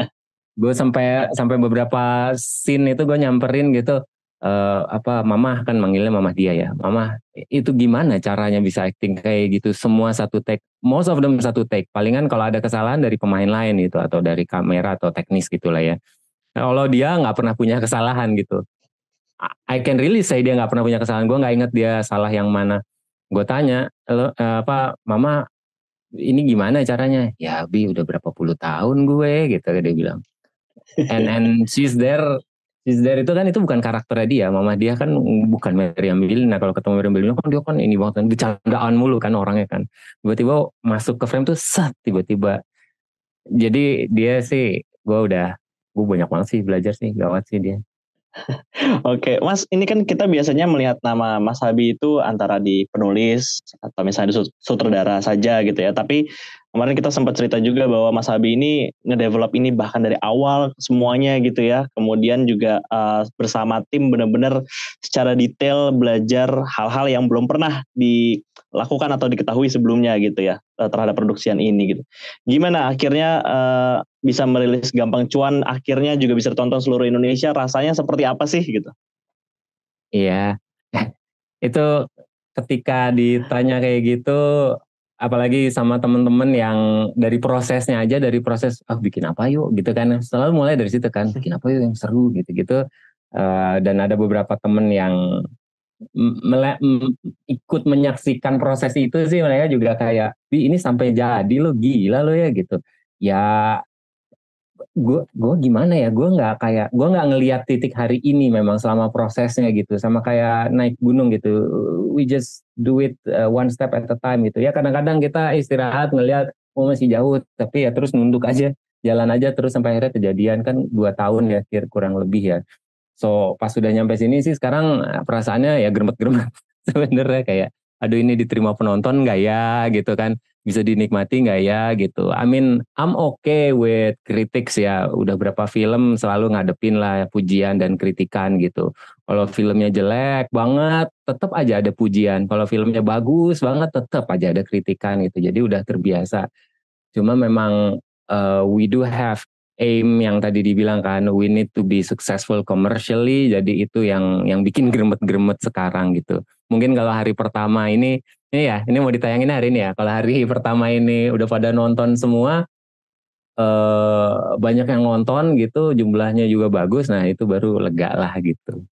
gue 0.59 0.73
sampai 0.75 1.31
sampai 1.31 1.55
beberapa 1.55 2.35
scene 2.35 2.91
itu 2.91 3.07
gue 3.07 3.15
nyamperin 3.15 3.71
gitu 3.71 4.03
uh, 4.43 4.81
apa 4.91 5.23
mama 5.23 5.63
kan 5.63 5.79
manggilnya 5.79 6.11
mama 6.11 6.31
dia 6.31 6.55
ya. 6.55 6.69
Mama 6.75 7.19
itu 7.51 7.71
gimana 7.75 8.19
caranya 8.19 8.59
bisa 8.63 8.87
acting 8.87 9.19
kayak 9.19 9.59
gitu? 9.59 9.75
Semua 9.75 10.15
satu 10.15 10.39
take 10.39 10.63
most 10.79 11.11
of 11.11 11.19
them 11.19 11.39
satu 11.39 11.67
take. 11.67 11.87
Palingan 11.91 12.31
kalau 12.31 12.47
ada 12.47 12.63
kesalahan 12.63 12.99
dari 13.03 13.19
pemain 13.19 13.47
lain 13.47 13.79
itu 13.79 13.99
atau 13.99 14.23
dari 14.23 14.47
kamera 14.47 14.95
atau 14.95 15.11
teknis 15.11 15.51
gitulah 15.51 15.83
ya. 15.83 15.95
Nah, 16.55 16.65
kalau 16.71 16.85
dia 16.89 17.15
nggak 17.19 17.35
pernah 17.35 17.53
punya 17.53 17.77
kesalahan 17.79 18.33
gitu. 18.35 18.63
I 19.71 19.79
can 19.79 19.95
really 19.95 20.19
say 20.19 20.43
dia 20.43 20.55
nggak 20.55 20.67
pernah 20.67 20.83
punya 20.83 20.99
kesalahan. 20.99 21.27
Gue 21.27 21.37
nggak 21.39 21.53
inget 21.55 21.71
dia 21.71 21.91
salah 22.03 22.31
yang 22.31 22.51
mana 22.51 22.83
gue 23.29 23.45
tanya 23.45 23.89
lo 24.09 24.33
uh, 24.33 24.65
apa 24.65 24.97
mama 25.05 25.45
ini 26.17 26.41
gimana 26.49 26.81
caranya 26.81 27.29
ya 27.37 27.69
bi 27.69 27.85
udah 27.85 28.01
berapa 28.01 28.29
puluh 28.33 28.57
tahun 28.57 29.05
gue 29.05 29.53
gitu 29.53 29.69
dia 29.69 29.93
bilang 29.93 30.19
and 30.97 31.29
and 31.29 31.47
she's 31.69 31.93
there 31.93 32.41
She's 32.87 33.03
There 33.03 33.19
itu 33.19 33.31
kan 33.35 33.45
itu 33.45 33.59
bukan 33.59 33.83
karakternya 33.83 34.25
dia, 34.25 34.47
mama 34.49 34.73
dia 34.79 34.95
kan 34.95 35.11
bukan 35.51 35.77
Miriam 35.77 36.17
Bellina. 36.23 36.57
Kalau 36.57 36.71
ketemu 36.71 36.93
Miriam 36.97 37.13
Bellina 37.13 37.33
kan 37.35 37.47
dia 37.51 37.61
kan 37.61 37.75
ini 37.77 37.95
banget 37.99 38.13
kan 38.17 38.25
bercandaan 38.31 38.93
mulu 38.95 39.19
kan 39.19 39.35
orangnya 39.37 39.67
kan. 39.67 39.85
Tiba-tiba 40.23 40.71
masuk 40.81 41.19
ke 41.21 41.25
frame 41.27 41.45
tuh 41.45 41.59
set 41.59 41.91
tiba-tiba. 42.07 42.63
Jadi 43.45 44.09
dia 44.09 44.39
sih 44.39 44.81
gue 44.81 45.19
udah 45.27 45.59
gue 45.93 46.05
banyak 46.07 46.25
banget 46.31 46.47
sih 46.55 46.59
belajar 46.63 46.93
sih 46.95 47.11
gawat 47.11 47.45
sih 47.51 47.59
dia. 47.59 47.77
Oke, 49.09 49.41
Mas, 49.41 49.65
ini 49.73 49.83
kan 49.89 50.05
kita 50.05 50.29
biasanya 50.29 50.69
melihat 50.69 50.97
nama 51.01 51.41
Mas 51.41 51.59
Habi 51.59 51.97
itu 51.97 52.21
antara 52.21 52.61
di 52.61 52.85
penulis 52.93 53.61
atau 53.81 54.01
misalnya 54.05 54.31
di 54.31 54.35
sutradara 54.61 55.19
saja 55.19 55.65
gitu 55.65 55.79
ya. 55.79 55.91
Tapi 55.91 56.29
kemarin 56.69 56.93
kita 56.93 57.09
sempat 57.09 57.33
cerita 57.33 57.57
juga 57.57 57.89
bahwa 57.89 58.13
Mas 58.13 58.29
Abi 58.29 58.53
ini 58.53 58.93
ngedevelop 59.01 59.53
ini 59.57 59.73
bahkan 59.73 60.05
dari 60.05 60.17
awal 60.21 60.69
semuanya 60.77 61.41
gitu 61.41 61.65
ya. 61.65 61.89
Kemudian 61.97 62.45
juga 62.45 62.81
uh, 62.93 63.25
bersama 63.41 63.81
tim 63.89 64.13
benar-benar 64.13 64.61
secara 65.01 65.33
detail 65.33 65.89
belajar 65.89 66.49
hal-hal 66.69 67.09
yang 67.09 67.25
belum 67.25 67.49
pernah 67.49 67.81
dilakukan 67.97 69.09
atau 69.17 69.27
diketahui 69.27 69.65
sebelumnya 69.65 70.13
gitu 70.21 70.45
ya 70.45 70.61
uh, 70.77 70.89
terhadap 70.89 71.17
produksian 71.17 71.57
ini 71.57 71.97
gitu. 71.97 72.03
Gimana 72.45 72.93
akhirnya 72.93 73.41
uh, 73.41 73.97
bisa 74.21 74.45
merilis 74.45 74.93
gampang 74.93 75.25
cuan 75.31 75.65
akhirnya 75.65 76.13
juga 76.21 76.37
bisa 76.37 76.53
ditonton 76.53 76.81
seluruh 76.83 77.09
Indonesia 77.09 77.49
rasanya 77.49 77.97
seperti 77.97 78.29
apa 78.29 78.45
sih 78.45 78.61
gitu? 78.61 78.93
Iya. 80.13 80.61
Itu 81.65 82.05
ketika 82.57 83.09
ditanya 83.13 83.79
kayak 83.79 84.01
gitu 84.03 84.41
apalagi 85.19 85.67
sama 85.67 85.99
temen-temen 85.99 86.49
yang 86.55 86.77
dari 87.13 87.37
prosesnya 87.43 87.99
aja 87.99 88.23
dari 88.23 88.39
proses 88.39 88.79
ah 88.87 88.95
oh, 88.95 88.99
bikin 89.03 89.27
apa 89.27 89.51
yuk? 89.51 89.75
Gitu 89.75 89.91
kan. 89.91 90.23
Selalu 90.23 90.51
mulai 90.55 90.73
dari 90.79 90.87
situ 90.87 91.11
kan 91.11 91.29
bikin 91.35 91.59
apa 91.59 91.67
yuk 91.69 91.91
yang 91.91 91.95
seru? 91.99 92.31
Gitu-gitu. 92.31 92.87
Uh, 93.29 93.77
dan 93.83 94.01
ada 94.01 94.15
beberapa 94.17 94.57
temen 94.57 94.89
yang 94.89 95.43
mele- 96.15 96.79
ikut 97.45 97.83
menyaksikan 97.83 98.57
proses 98.57 98.95
itu 98.95 99.19
sih 99.27 99.43
mereka 99.43 99.67
juga 99.67 99.99
kayak 99.99 100.33
ini 100.55 100.79
sampai 100.79 101.11
jadi 101.11 101.55
lo 101.59 101.75
gila 101.75 102.23
lo 102.23 102.31
ya 102.31 102.49
gitu. 102.55 102.79
Ya 103.19 103.43
gue 104.97 105.21
gue 105.29 105.53
gimana 105.61 105.93
ya? 105.93 106.09
Gue 106.09 106.33
nggak 106.33 106.55
kayak 106.61 106.87
gue 106.89 107.07
nggak 107.07 107.27
ngelihat 107.29 107.61
titik 107.69 107.93
hari 107.93 108.17
ini 108.25 108.49
memang 108.49 108.81
selama 108.81 109.13
prosesnya 109.13 109.69
gitu 109.69 109.97
sama 110.01 110.25
kayak 110.25 110.73
naik 110.73 110.95
gunung 110.97 111.29
gitu. 111.29 111.49
We 112.13 112.25
just 112.25 112.65
do 112.73 112.99
it 113.03 113.15
uh, 113.29 113.49
one 113.49 113.69
step 113.69 113.93
at 113.93 114.09
a 114.09 114.17
time 114.17 114.45
gitu. 114.49 114.59
Ya 114.63 114.73
kadang-kadang 114.73 115.21
kita 115.21 115.53
istirahat 115.55 116.11
ngelihat 116.11 116.51
oh 116.73 116.89
masih 116.89 117.11
jauh 117.11 117.41
tapi 117.59 117.85
ya 117.85 117.91
terus 117.91 118.15
nunduk 118.15 118.45
aja 118.47 118.73
jalan 118.99 119.29
aja 119.31 119.55
terus 119.55 119.71
sampai 119.71 119.95
akhirnya 119.95 120.11
kejadian 120.15 120.59
kan 120.63 120.75
dua 120.91 121.15
tahun 121.15 121.43
ya 121.51 121.59
kira 121.69 121.87
kurang 121.87 122.19
lebih 122.19 122.43
ya. 122.43 122.59
So 123.15 123.55
pas 123.59 123.71
sudah 123.71 123.91
nyampe 123.91 124.15
sini 124.15 124.43
sih 124.43 124.55
sekarang 124.55 125.03
eh, 125.03 125.21
perasaannya 125.23 125.83
ya 125.83 125.89
geremet-geremet 125.91 126.49
sebenarnya 126.89 127.43
kayak 127.47 127.69
aduh 127.99 128.15
ini 128.15 128.39
diterima 128.39 128.75
penonton 128.75 129.23
nggak 129.23 129.39
ya? 129.39 129.87
Gitu 129.91 130.15
kan 130.15 130.39
bisa 130.67 130.83
dinikmati 130.83 131.47
nggak 131.47 131.61
ya 131.63 131.95
gitu. 131.95 132.29
I 132.29 132.43
mean 132.43 132.83
I'm 132.99 133.15
okay 133.15 133.71
with 133.71 134.19
critics 134.27 134.75
ya. 134.77 135.07
Udah 135.09 135.39
berapa 135.39 135.65
film 135.65 136.19
selalu 136.19 136.53
ngadepin 136.53 136.99
lah 136.99 137.25
pujian 137.31 137.79
dan 137.79 137.95
kritikan 137.95 138.59
gitu. 138.59 138.91
Kalau 139.23 139.45
filmnya 139.47 139.89
jelek 139.89 140.51
banget, 140.51 141.07
tetap 141.23 141.51
aja 141.55 141.79
ada 141.79 141.91
pujian. 141.95 142.45
Kalau 142.49 142.65
filmnya 142.67 142.99
bagus 142.99 143.63
banget, 143.63 143.89
tetap 143.93 144.25
aja 144.29 144.51
ada 144.51 144.63
kritikan 144.65 145.23
gitu. 145.25 145.39
Jadi 145.39 145.59
udah 145.63 145.81
terbiasa. 145.85 146.49
Cuma 147.15 147.33
memang 147.33 147.97
uh, 148.29 148.61
we 148.67 148.85
do 148.85 149.01
have 149.01 149.41
aim 149.79 150.19
yang 150.19 150.43
tadi 150.43 150.59
dibilang 150.61 150.99
kan 150.99 151.25
we 151.31 151.47
need 151.47 151.71
to 151.71 151.81
be 151.81 152.03
successful 152.03 152.61
commercially 152.67 153.47
jadi 153.47 153.73
itu 153.87 154.03
yang 154.03 154.43
yang 154.43 154.61
bikin 154.61 154.89
gremet-gremet 154.93 155.57
sekarang 155.63 156.13
gitu 156.13 156.43
mungkin 156.67 156.93
kalau 156.93 157.15
hari 157.15 157.31
pertama 157.31 157.87
ini 157.87 158.19
ini 158.49 158.63
ya, 158.65 158.81
ini 158.89 158.97
mau 158.97 159.13
ditayangin 159.13 159.49
hari 159.53 159.69
ini 159.69 159.79
ya. 159.85 159.91
Kalau 159.93 160.09
hari 160.09 160.41
pertama 160.49 160.89
ini 160.89 161.29
udah 161.29 161.45
pada 161.45 161.69
nonton 161.69 162.17
semua, 162.17 162.65
eh, 163.59 164.33
banyak 164.57 164.87
yang 164.89 165.05
nonton 165.05 165.53
gitu, 165.57 165.93
jumlahnya 165.93 166.49
juga 166.49 166.73
bagus. 166.73 167.13
Nah 167.13 167.29
itu 167.29 167.45
baru 167.45 167.77
lega 167.77 168.17
lah 168.17 168.33
gitu. 168.41 168.89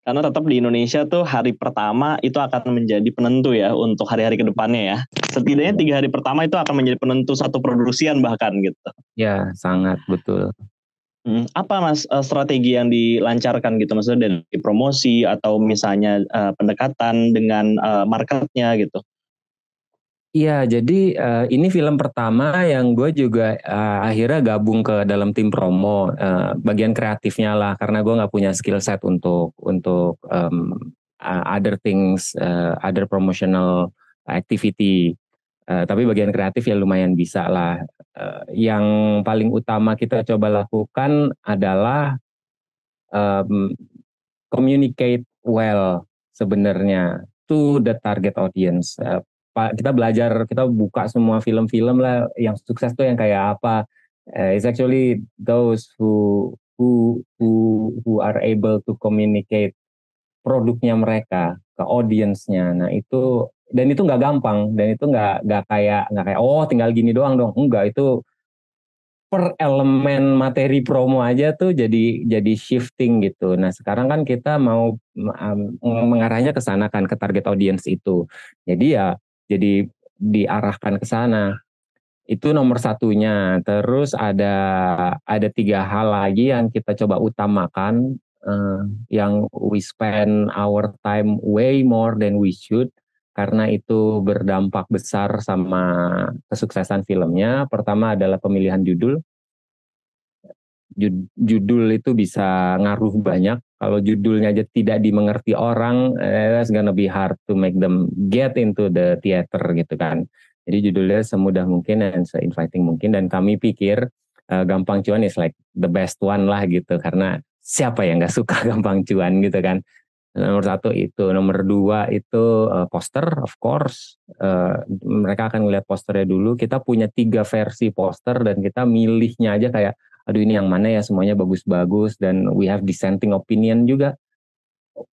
Karena 0.00 0.24
tetap 0.24 0.44
di 0.48 0.56
Indonesia 0.58 1.04
tuh 1.04 1.28
hari 1.28 1.52
pertama 1.52 2.16
itu 2.24 2.40
akan 2.40 2.72
menjadi 2.72 3.04
penentu 3.12 3.52
ya 3.52 3.76
untuk 3.76 4.08
hari-hari 4.08 4.40
ke 4.40 4.44
depannya 4.48 4.82
ya. 4.82 4.98
Setidaknya 5.28 5.74
tiga 5.76 5.92
hari 6.00 6.08
pertama 6.08 6.48
itu 6.48 6.56
akan 6.56 6.74
menjadi 6.80 6.96
penentu 6.96 7.36
satu 7.36 7.60
produksian 7.60 8.24
bahkan 8.24 8.56
gitu. 8.64 8.90
Ya 9.16 9.52
sangat 9.56 10.00
betul. 10.08 10.50
Hmm, 11.20 11.44
apa 11.52 11.84
mas 11.84 12.08
uh, 12.08 12.24
strategi 12.24 12.80
yang 12.80 12.88
dilancarkan 12.88 13.76
gitu 13.76 13.92
maksudnya 13.92 14.40
dari 14.40 14.58
promosi 14.64 15.28
atau 15.28 15.60
misalnya 15.60 16.24
uh, 16.32 16.56
pendekatan 16.56 17.36
dengan 17.36 17.76
uh, 17.84 18.08
marketnya 18.08 18.72
gitu? 18.80 19.04
Iya, 20.30 20.62
jadi 20.62 21.00
uh, 21.18 21.44
ini 21.50 21.68
film 21.74 21.98
pertama 21.98 22.62
yang 22.62 22.94
gue 22.94 23.10
juga 23.10 23.58
uh, 23.66 24.06
akhirnya 24.06 24.54
gabung 24.54 24.80
ke 24.80 25.02
dalam 25.02 25.34
tim 25.34 25.50
promo, 25.50 26.14
uh, 26.14 26.54
bagian 26.54 26.94
kreatifnya 26.94 27.52
lah, 27.58 27.74
karena 27.74 28.00
gue 28.00 28.14
nggak 28.14 28.30
punya 28.30 28.54
skill 28.54 28.78
set 28.78 29.02
untuk 29.02 29.52
untuk 29.58 30.22
um, 30.30 30.94
other 31.20 31.76
things, 31.82 32.32
uh, 32.38 32.78
other 32.80 33.10
promotional 33.10 33.90
activity. 34.30 35.18
Uh, 35.68 35.84
tapi 35.86 36.02
bagian 36.08 36.32
kreatif 36.32 36.66
ya 36.66 36.76
lumayan 36.76 37.14
bisa 37.14 37.46
lah. 37.46 37.80
Uh, 38.16 38.42
yang 38.52 38.84
paling 39.22 39.52
utama 39.54 39.94
kita 39.94 40.26
coba 40.26 40.64
lakukan 40.64 41.30
adalah 41.46 42.18
um, 43.14 43.70
communicate 44.50 45.24
well 45.46 46.04
sebenarnya 46.34 47.22
to 47.46 47.78
the 47.82 47.94
target 48.02 48.34
audience. 48.38 48.98
Uh, 48.98 49.22
kita 49.76 49.90
belajar, 49.92 50.30
kita 50.48 50.64
buka 50.66 51.10
semua 51.10 51.42
film-film 51.42 52.00
lah 52.00 52.26
yang 52.38 52.56
sukses 52.56 52.94
tuh 52.96 53.06
yang 53.06 53.18
kayak 53.18 53.58
apa. 53.58 53.84
Uh, 54.30 54.54
it's 54.54 54.66
actually 54.66 55.22
those 55.36 55.90
who 55.98 56.54
who 56.78 57.20
who 57.36 57.92
who 58.02 58.24
are 58.24 58.40
able 58.40 58.80
to 58.88 58.96
communicate 59.02 59.76
produknya 60.40 60.96
mereka 60.96 61.60
ke 61.76 61.84
audiensnya. 61.84 62.72
Nah 62.72 62.88
itu 62.88 63.52
dan 63.70 63.86
itu 63.90 64.02
nggak 64.02 64.20
gampang 64.20 64.74
dan 64.74 64.98
itu 64.98 65.04
nggak 65.06 65.46
nggak 65.46 65.62
kayak 65.70 66.04
nggak 66.10 66.24
kayak 66.26 66.40
oh 66.42 66.62
tinggal 66.66 66.90
gini 66.90 67.14
doang 67.14 67.38
dong 67.38 67.54
enggak 67.54 67.94
itu 67.94 68.20
per 69.30 69.54
elemen 69.62 70.34
materi 70.34 70.82
promo 70.82 71.22
aja 71.22 71.54
tuh 71.54 71.70
jadi 71.70 72.26
jadi 72.26 72.52
shifting 72.58 73.22
gitu. 73.22 73.54
Nah 73.54 73.70
sekarang 73.70 74.10
kan 74.10 74.26
kita 74.26 74.58
mau 74.58 74.98
um, 75.14 75.60
mengarahnya 75.86 76.50
ke 76.50 76.58
sana 76.58 76.90
kan 76.90 77.06
ke 77.06 77.14
target 77.14 77.46
audience 77.46 77.86
itu. 77.86 78.26
Jadi 78.66 78.98
ya 78.98 79.14
jadi 79.46 79.86
diarahkan 80.18 80.98
ke 80.98 81.06
sana. 81.06 81.62
Itu 82.26 82.50
nomor 82.50 82.82
satunya. 82.82 83.62
Terus 83.62 84.18
ada 84.18 84.56
ada 85.22 85.48
tiga 85.54 85.86
hal 85.86 86.10
lagi 86.10 86.50
yang 86.50 86.66
kita 86.66 86.98
coba 86.98 87.22
utamakan 87.22 88.18
uh, 88.42 88.82
yang 89.14 89.46
we 89.54 89.78
spend 89.78 90.50
our 90.58 90.90
time 91.06 91.38
way 91.38 91.86
more 91.86 92.18
than 92.18 92.34
we 92.42 92.50
should 92.50 92.90
karena 93.30 93.70
itu 93.70 94.20
berdampak 94.20 94.90
besar 94.90 95.38
sama 95.40 95.82
kesuksesan 96.50 97.06
filmnya. 97.06 97.66
Pertama 97.70 98.18
adalah 98.18 98.42
pemilihan 98.42 98.82
judul. 98.82 99.22
Judul 101.38 101.84
itu 101.96 102.12
bisa 102.12 102.76
ngaruh 102.76 103.14
banyak. 103.22 103.58
Kalau 103.80 103.98
judulnya 104.04 104.52
aja 104.52 104.66
tidak 104.68 105.00
dimengerti 105.00 105.56
orang, 105.56 106.18
eh, 106.20 106.60
it's 106.60 106.68
gonna 106.68 106.92
be 106.92 107.08
hard 107.08 107.38
to 107.48 107.56
make 107.56 107.78
them 107.80 108.10
get 108.28 108.58
into 108.60 108.92
the 108.92 109.16
theater 109.24 109.62
gitu 109.72 109.94
kan. 109.96 110.28
Jadi 110.68 110.92
judulnya 110.92 111.24
semudah 111.24 111.64
mungkin 111.64 112.04
dan 112.04 112.22
se-inviting 112.28 112.84
mungkin 112.84 113.16
dan 113.16 113.32
kami 113.32 113.56
pikir 113.56 114.12
uh, 114.52 114.64
gampang 114.66 115.00
cuan 115.00 115.22
is 115.24 115.38
like 115.38 115.54
the 115.72 115.88
best 115.88 116.18
one 116.20 116.44
lah 116.44 116.66
gitu 116.66 116.98
karena 116.98 117.38
siapa 117.62 118.02
yang 118.04 118.20
nggak 118.20 118.34
suka 118.34 118.60
gampang 118.68 119.06
cuan 119.06 119.40
gitu 119.40 119.58
kan 119.62 119.80
nomor 120.36 120.62
satu 120.62 120.90
itu. 120.94 121.30
Nomor 121.34 121.66
dua 121.66 122.06
itu 122.10 122.70
uh, 122.70 122.86
poster 122.86 123.24
of 123.42 123.54
course. 123.58 124.20
Uh, 124.38 124.82
mereka 125.02 125.50
akan 125.50 125.66
ngeliat 125.66 125.84
posternya 125.86 126.26
dulu. 126.28 126.54
Kita 126.54 126.78
punya 126.78 127.10
tiga 127.10 127.42
versi 127.42 127.90
poster 127.90 128.38
dan 128.46 128.62
kita 128.62 128.86
milihnya 128.86 129.58
aja 129.58 129.68
kayak 129.74 129.94
aduh 130.28 130.40
ini 130.42 130.54
yang 130.58 130.70
mana 130.70 130.92
ya? 130.92 131.02
Semuanya 131.02 131.34
bagus-bagus. 131.34 132.20
Dan 132.20 132.50
we 132.54 132.70
have 132.70 132.86
dissenting 132.86 133.34
opinion 133.34 133.88
juga. 133.90 134.14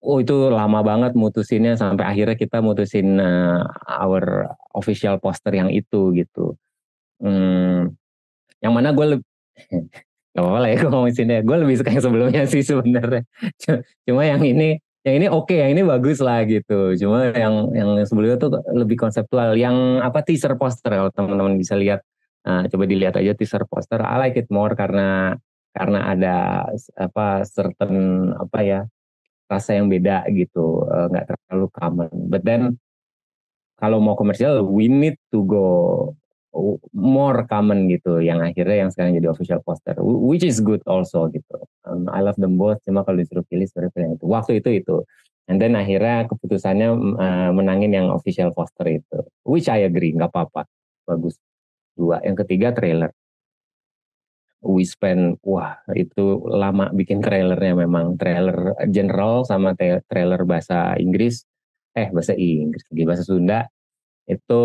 Oh 0.02 0.18
itu 0.18 0.50
lama 0.50 0.82
banget 0.82 1.14
mutusinnya 1.14 1.78
sampai 1.78 2.04
akhirnya 2.10 2.34
kita 2.34 2.58
mutusin 2.58 3.22
uh, 3.22 3.62
our 3.86 4.50
official 4.74 5.16
poster 5.22 5.54
yang 5.54 5.70
itu 5.70 6.10
gitu. 6.12 6.58
Hmm, 7.16 7.96
yang 8.60 8.76
mana 8.76 8.92
gue 8.92 9.06
lebih 9.16 9.26
Gak 10.36 10.44
apa-apa 10.44 10.58
lah 10.60 10.68
ya 10.68 10.76
gue 10.84 10.90
ngomongin 10.92 11.16
sini 11.16 11.34
Gue 11.48 11.56
lebih 11.64 11.80
suka 11.80 11.90
yang 11.96 12.04
sebelumnya 12.04 12.42
sih 12.44 12.60
sebenarnya. 12.60 13.24
Cuma 14.04 14.20
yang 14.28 14.44
ini 14.44 14.76
yang 15.06 15.22
ini 15.22 15.26
oke, 15.30 15.46
okay, 15.46 15.62
yang 15.62 15.78
ini 15.78 15.82
bagus 15.86 16.18
lah 16.18 16.42
gitu. 16.42 16.98
Cuma 16.98 17.30
yang 17.30 17.70
yang 17.70 17.94
sebelumnya 18.02 18.42
tuh 18.42 18.58
lebih 18.74 18.98
konseptual. 18.98 19.54
Yang 19.54 20.02
apa 20.02 20.18
teaser 20.26 20.58
poster 20.58 20.90
kalau 20.90 21.14
teman-teman 21.14 21.54
bisa 21.54 21.78
lihat, 21.78 22.02
nah, 22.42 22.66
coba 22.66 22.84
dilihat 22.90 23.14
aja 23.14 23.30
teaser 23.38 23.62
poster. 23.70 24.02
I 24.02 24.18
like 24.18 24.34
it 24.34 24.50
more 24.50 24.74
karena 24.74 25.38
karena 25.70 26.10
ada 26.10 26.36
apa 26.98 27.46
certain 27.46 27.94
apa 28.34 28.58
ya 28.66 28.80
rasa 29.46 29.78
yang 29.78 29.86
beda 29.86 30.26
gitu, 30.34 30.82
eh, 30.90 31.06
nggak 31.06 31.24
uh, 31.24 31.28
terlalu 31.30 31.66
common. 31.70 32.10
But 32.26 32.42
then 32.42 32.82
kalau 33.78 34.02
mau 34.02 34.18
komersial, 34.18 34.66
we 34.66 34.90
need 34.90 35.22
to 35.30 35.46
go 35.46 35.68
more 36.96 37.44
common 37.46 37.86
gitu 37.90 38.18
yang 38.24 38.40
akhirnya 38.40 38.86
yang 38.86 38.90
sekarang 38.90 39.12
jadi 39.18 39.28
official 39.28 39.60
poster 39.60 39.92
which 40.00 40.44
is 40.46 40.58
good 40.64 40.80
also 40.88 41.28
gitu. 41.28 41.60
Um, 41.84 42.08
I 42.08 42.24
love 42.24 42.38
them 42.40 42.56
both 42.56 42.80
cuma 42.82 43.04
kalau 43.04 43.20
disuruh 43.20 43.44
pilih 43.46 43.68
sebenarnya 43.68 43.92
pilih 43.92 44.08
itu. 44.16 44.24
Waktu 44.26 44.52
itu 44.64 44.70
itu. 44.82 44.96
And 45.46 45.62
then 45.62 45.78
akhirnya 45.78 46.26
keputusannya 46.26 46.88
uh, 47.20 47.50
menangin 47.54 47.94
yang 47.94 48.08
official 48.10 48.50
poster 48.50 48.98
itu. 48.98 49.22
Which 49.46 49.70
I 49.70 49.86
agree 49.86 50.16
nggak 50.16 50.32
apa-apa. 50.34 50.66
Bagus. 51.06 51.38
Dua. 51.94 52.18
Yang 52.24 52.46
ketiga 52.46 52.74
trailer. 52.74 53.14
We 54.66 54.82
spend 54.82 55.38
wah 55.46 55.78
itu 55.94 56.42
lama 56.50 56.90
bikin 56.90 57.22
trailernya 57.22 57.86
memang. 57.86 58.18
Trailer 58.18 58.74
general 58.90 59.46
sama 59.46 59.78
trailer 60.10 60.42
bahasa 60.42 60.98
Inggris. 60.98 61.46
Eh 61.94 62.10
bahasa 62.10 62.34
Inggris 62.34 62.82
bahasa 62.90 63.22
Sunda 63.22 63.70
itu 64.26 64.62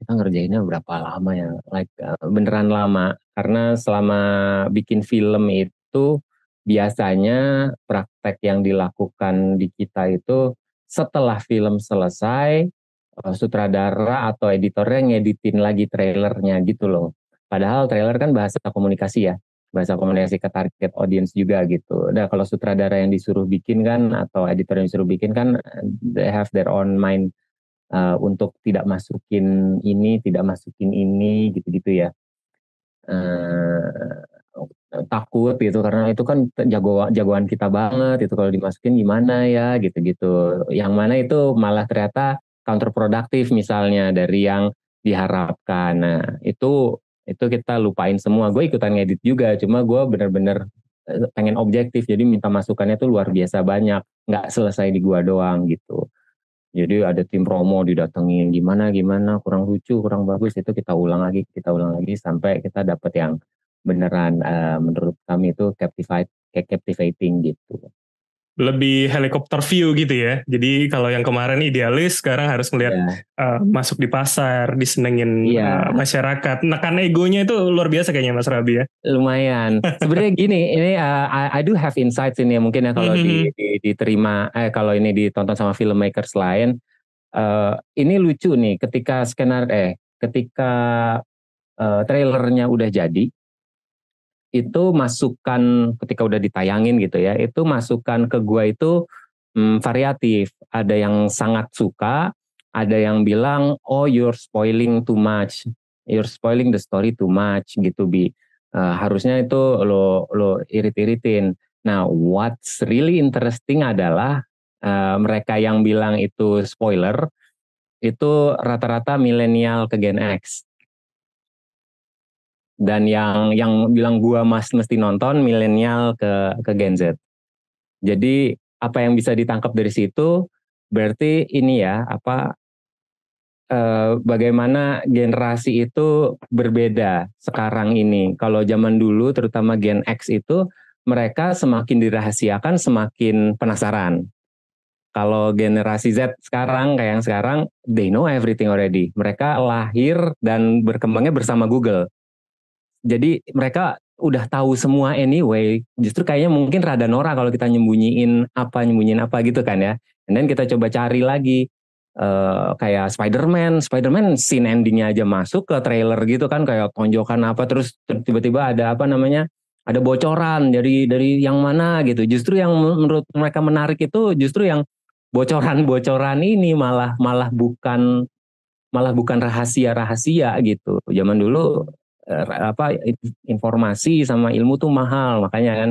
kita 0.00 0.12
ngerjainnya 0.16 0.60
berapa 0.64 0.92
lama 0.98 1.30
ya? 1.36 1.50
Like 1.68 1.92
uh, 2.00 2.26
beneran 2.32 2.72
lama. 2.72 3.16
Karena 3.36 3.76
selama 3.76 4.20
bikin 4.72 5.04
film 5.04 5.52
itu 5.52 6.20
biasanya 6.64 7.70
praktek 7.84 8.40
yang 8.40 8.64
dilakukan 8.64 9.60
di 9.60 9.68
kita 9.72 10.08
itu 10.08 10.56
setelah 10.88 11.40
film 11.40 11.76
selesai 11.80 12.68
uh, 13.20 13.34
sutradara 13.36 14.32
atau 14.32 14.48
editornya 14.48 15.16
ngeditin 15.16 15.60
lagi 15.60 15.88
trailernya 15.88 16.64
gitu 16.64 16.88
loh. 16.88 17.16
Padahal 17.52 17.84
trailer 17.88 18.16
kan 18.16 18.32
bahasa 18.32 18.56
komunikasi 18.64 19.28
ya. 19.28 19.36
Bahasa 19.72 19.96
komunikasi 19.96 20.36
ke 20.36 20.48
target 20.52 20.92
audience 21.00 21.32
juga 21.32 21.64
gitu. 21.64 22.12
Nah 22.12 22.28
kalau 22.28 22.44
sutradara 22.44 23.00
yang 23.00 23.08
disuruh 23.12 23.48
bikin 23.48 23.84
kan 23.84 24.12
atau 24.12 24.44
editor 24.44 24.80
yang 24.80 24.88
disuruh 24.88 25.08
bikin 25.08 25.32
kan 25.32 25.56
they 26.00 26.28
have 26.28 26.48
their 26.52 26.68
own 26.68 26.96
mind 26.96 27.32
uh, 27.92 28.16
untuk 28.18 28.56
tidak 28.64 28.84
masukin 28.88 29.78
ini, 29.84 30.18
tidak 30.24 30.42
masukin 30.48 30.90
ini, 30.90 31.52
gitu-gitu 31.54 31.90
ya. 32.06 32.08
Uh, 33.02 34.22
takut 35.08 35.56
gitu 35.56 35.80
karena 35.82 36.12
itu 36.12 36.22
kan 36.22 36.46
jago 36.68 37.08
jagoan 37.10 37.48
kita 37.48 37.66
banget 37.72 38.28
itu 38.28 38.34
kalau 38.36 38.52
dimasukin 38.52 38.94
gimana 39.00 39.48
ya 39.48 39.80
gitu-gitu. 39.80 40.64
Yang 40.68 40.92
mana 40.92 41.14
itu 41.16 41.56
malah 41.56 41.88
ternyata 41.88 42.38
counterproduktif 42.62 43.50
misalnya 43.50 44.12
dari 44.14 44.46
yang 44.46 44.70
diharapkan. 45.02 45.92
Nah, 45.98 46.22
itu 46.46 47.00
itu 47.26 47.44
kita 47.48 47.78
lupain 47.80 48.18
semua. 48.20 48.50
Gue 48.54 48.68
ikutan 48.70 48.94
ngedit 48.94 49.20
juga, 49.22 49.54
cuma 49.58 49.82
gue 49.82 50.00
bener-bener 50.10 50.66
eh, 51.08 51.26
pengen 51.34 51.56
objektif, 51.58 52.06
jadi 52.06 52.22
minta 52.22 52.46
masukannya 52.52 52.98
tuh 52.98 53.08
luar 53.10 53.30
biasa 53.30 53.62
banyak, 53.64 54.02
nggak 54.28 54.46
selesai 54.54 54.90
di 54.94 55.00
gua 55.02 55.22
doang 55.24 55.66
gitu. 55.66 56.11
Jadi 56.72 57.04
ada 57.04 57.20
tim 57.28 57.44
promo 57.44 57.84
didatengin 57.84 58.48
gimana 58.48 58.88
gimana? 58.88 59.36
Kurang 59.44 59.68
lucu 59.68 60.00
kurang 60.00 60.24
bagus. 60.24 60.56
Itu 60.56 60.72
kita 60.72 60.96
ulang 60.96 61.20
lagi 61.20 61.44
kita 61.44 61.68
ulang 61.68 62.00
lagi 62.00 62.16
sampai 62.16 62.64
kita 62.64 62.80
dapat 62.80 63.12
yang 63.12 63.32
beneran 63.84 64.40
uh, 64.40 64.78
menurut 64.80 65.16
kami 65.28 65.52
itu 65.52 65.74
captivate 65.76 66.30
captivating 66.52 67.52
gitu 67.52 67.76
lebih 68.60 69.08
helikopter 69.08 69.64
view 69.64 69.96
gitu 69.96 70.12
ya. 70.12 70.34
Jadi 70.44 70.92
kalau 70.92 71.08
yang 71.08 71.24
kemarin 71.24 71.64
idealis, 71.64 72.20
sekarang 72.20 72.52
harus 72.52 72.68
melihat 72.76 72.92
yeah. 72.92 73.08
Iya. 73.08 73.16
uh, 73.40 73.58
masuk 73.64 73.96
di 73.96 74.08
pasar, 74.12 74.76
disenengin 74.76 75.48
yeah. 75.48 75.88
uh, 75.88 75.96
masyarakat. 75.96 76.60
Nekan 76.60 77.00
egonya 77.00 77.48
itu 77.48 77.56
luar 77.56 77.88
biasa 77.88 78.12
kayaknya 78.12 78.36
Mas 78.36 78.48
Rabi 78.48 78.82
ya. 78.82 78.84
Lumayan. 79.08 79.80
Sebenarnya 80.04 80.32
gini, 80.44 80.76
ini 80.76 80.92
uh, 81.00 81.26
I, 81.32 81.44
I 81.58 81.62
do 81.64 81.72
have 81.72 81.96
insights 81.96 82.36
ini 82.44 82.60
ya 82.60 82.60
mungkin 82.60 82.84
ya 82.84 82.92
kalau 82.92 83.16
mm 83.16 83.24
-hmm. 83.24 83.24
di, 83.24 83.36
di, 83.56 83.68
diterima, 83.80 84.52
eh 84.52 84.68
kalau 84.68 84.92
ini 84.92 85.16
ditonton 85.16 85.56
sama 85.56 85.72
filmmakers 85.72 86.36
lain. 86.36 86.76
Uh, 87.32 87.80
ini 87.96 88.20
lucu 88.20 88.52
nih, 88.52 88.76
ketika 88.76 89.24
skenar 89.24 89.64
eh 89.72 89.96
ketika 90.20 90.72
uh, 91.80 92.04
trailernya 92.04 92.68
udah 92.68 92.92
jadi, 92.92 93.32
itu 94.52 94.92
masukan 94.92 95.92
ketika 95.96 96.22
udah 96.28 96.36
ditayangin 96.36 97.00
gitu 97.00 97.18
ya, 97.18 97.34
itu 97.40 97.64
masukan 97.64 98.28
ke 98.28 98.38
gua 98.44 98.68
itu 98.68 99.08
hmm, 99.56 99.80
variatif. 99.80 100.52
Ada 100.68 100.94
yang 101.08 101.32
sangat 101.32 101.72
suka, 101.72 102.36
ada 102.72 102.96
yang 102.96 103.24
bilang 103.24 103.80
oh 103.88 104.04
you're 104.04 104.36
spoiling 104.36 105.02
too 105.02 105.16
much, 105.16 105.64
you're 106.04 106.28
spoiling 106.28 106.68
the 106.68 106.80
story 106.80 107.16
too 107.16 107.28
much 107.28 107.80
gitu 107.80 108.04
bi. 108.04 108.28
Uh, 108.72 108.96
harusnya 108.96 109.40
itu 109.40 109.60
lo 109.84 110.28
lo 110.32 110.60
irit-iritin. 110.68 111.52
Nah, 111.84 112.06
what's 112.08 112.80
really 112.86 113.20
interesting 113.20 113.84
adalah 113.84 114.44
uh, 114.84 115.16
mereka 115.20 115.56
yang 115.58 115.84
bilang 115.84 116.16
itu 116.20 116.62
spoiler 116.64 117.28
itu 118.02 118.56
rata-rata 118.58 119.14
milenial 119.14 119.86
ke 119.86 119.96
Gen 119.96 120.18
X 120.18 120.66
dan 122.80 123.04
yang 123.06 123.52
yang 123.52 123.92
bilang 123.92 124.18
gua 124.22 124.42
mas 124.42 124.72
mesti 124.72 124.96
nonton 124.96 125.44
milenial 125.44 126.16
ke 126.16 126.56
ke 126.64 126.72
Gen 126.76 126.94
Z. 126.96 127.16
Jadi 128.02 128.56
apa 128.82 128.98
yang 129.04 129.14
bisa 129.14 129.30
ditangkap 129.36 129.70
dari 129.72 129.92
situ 129.94 130.50
berarti 130.90 131.46
ini 131.48 131.80
ya 131.80 132.02
apa 132.04 132.52
eh, 133.70 134.12
bagaimana 134.20 135.06
generasi 135.06 135.86
itu 135.86 136.36
berbeda 136.50 137.30
sekarang 137.38 137.94
ini. 137.96 138.34
Kalau 138.36 138.66
zaman 138.66 138.98
dulu 138.98 139.30
terutama 139.32 139.78
Gen 139.78 140.02
X 140.04 140.28
itu 140.28 140.66
mereka 141.06 141.54
semakin 141.54 141.98
dirahasiakan 141.98 142.74
semakin 142.78 143.58
penasaran. 143.58 144.26
Kalau 145.12 145.52
generasi 145.52 146.08
Z 146.16 146.40
sekarang 146.40 146.96
kayak 146.96 147.20
yang 147.20 147.24
sekarang 147.24 147.58
they 147.84 148.08
know 148.08 148.24
everything 148.24 148.72
already. 148.72 149.12
Mereka 149.12 149.60
lahir 149.60 150.16
dan 150.40 150.80
berkembangnya 150.82 151.36
bersama 151.36 151.68
Google 151.68 152.08
jadi 153.02 153.42
mereka 153.54 153.98
udah 154.22 154.46
tahu 154.46 154.78
semua 154.78 155.18
anyway. 155.18 155.82
Justru 155.98 156.22
kayaknya 156.22 156.50
mungkin 156.54 156.80
rada 156.80 157.10
norak 157.10 157.34
kalau 157.34 157.50
kita 157.50 157.66
nyembunyiin 157.66 158.46
apa 158.54 158.86
nyembunyiin 158.86 159.20
apa 159.26 159.42
gitu 159.42 159.66
kan 159.66 159.82
ya. 159.82 159.94
Dan 160.30 160.46
kita 160.46 160.64
coba 160.70 160.86
cari 160.86 161.20
lagi 161.20 161.66
uh, 162.16 162.78
kayak 162.78 163.10
Spider-Man, 163.10 163.82
Spider-Man 163.82 164.38
scene 164.38 164.70
endingnya 164.70 165.10
aja 165.10 165.26
masuk 165.26 165.66
ke 165.66 165.76
trailer 165.82 166.18
gitu 166.30 166.46
kan 166.46 166.62
kayak 166.62 166.94
tonjokan 166.94 167.42
apa 167.42 167.66
terus 167.66 167.98
tiba-tiba 168.06 168.70
ada 168.70 168.94
apa 168.94 169.04
namanya 169.10 169.50
ada 169.82 169.98
bocoran 169.98 170.70
dari 170.70 171.10
dari 171.10 171.42
yang 171.42 171.58
mana 171.58 172.06
gitu. 172.06 172.22
Justru 172.24 172.62
yang 172.62 172.70
menurut 172.70 173.26
mereka 173.34 173.58
menarik 173.58 173.98
itu 173.98 174.38
justru 174.38 174.70
yang 174.70 174.86
bocoran-bocoran 175.34 176.38
ini 176.44 176.76
malah 176.78 177.18
malah 177.18 177.50
bukan 177.50 178.30
malah 178.94 179.10
bukan 179.10 179.42
rahasia-rahasia 179.42 180.54
gitu. 180.62 181.02
Zaman 181.10 181.40
dulu 181.42 181.88
apa 182.30 182.94
informasi 183.50 184.22
sama 184.22 184.54
ilmu 184.54 184.78
tuh 184.78 184.90
mahal 184.94 185.42
makanya 185.42 185.74
kan 185.74 185.90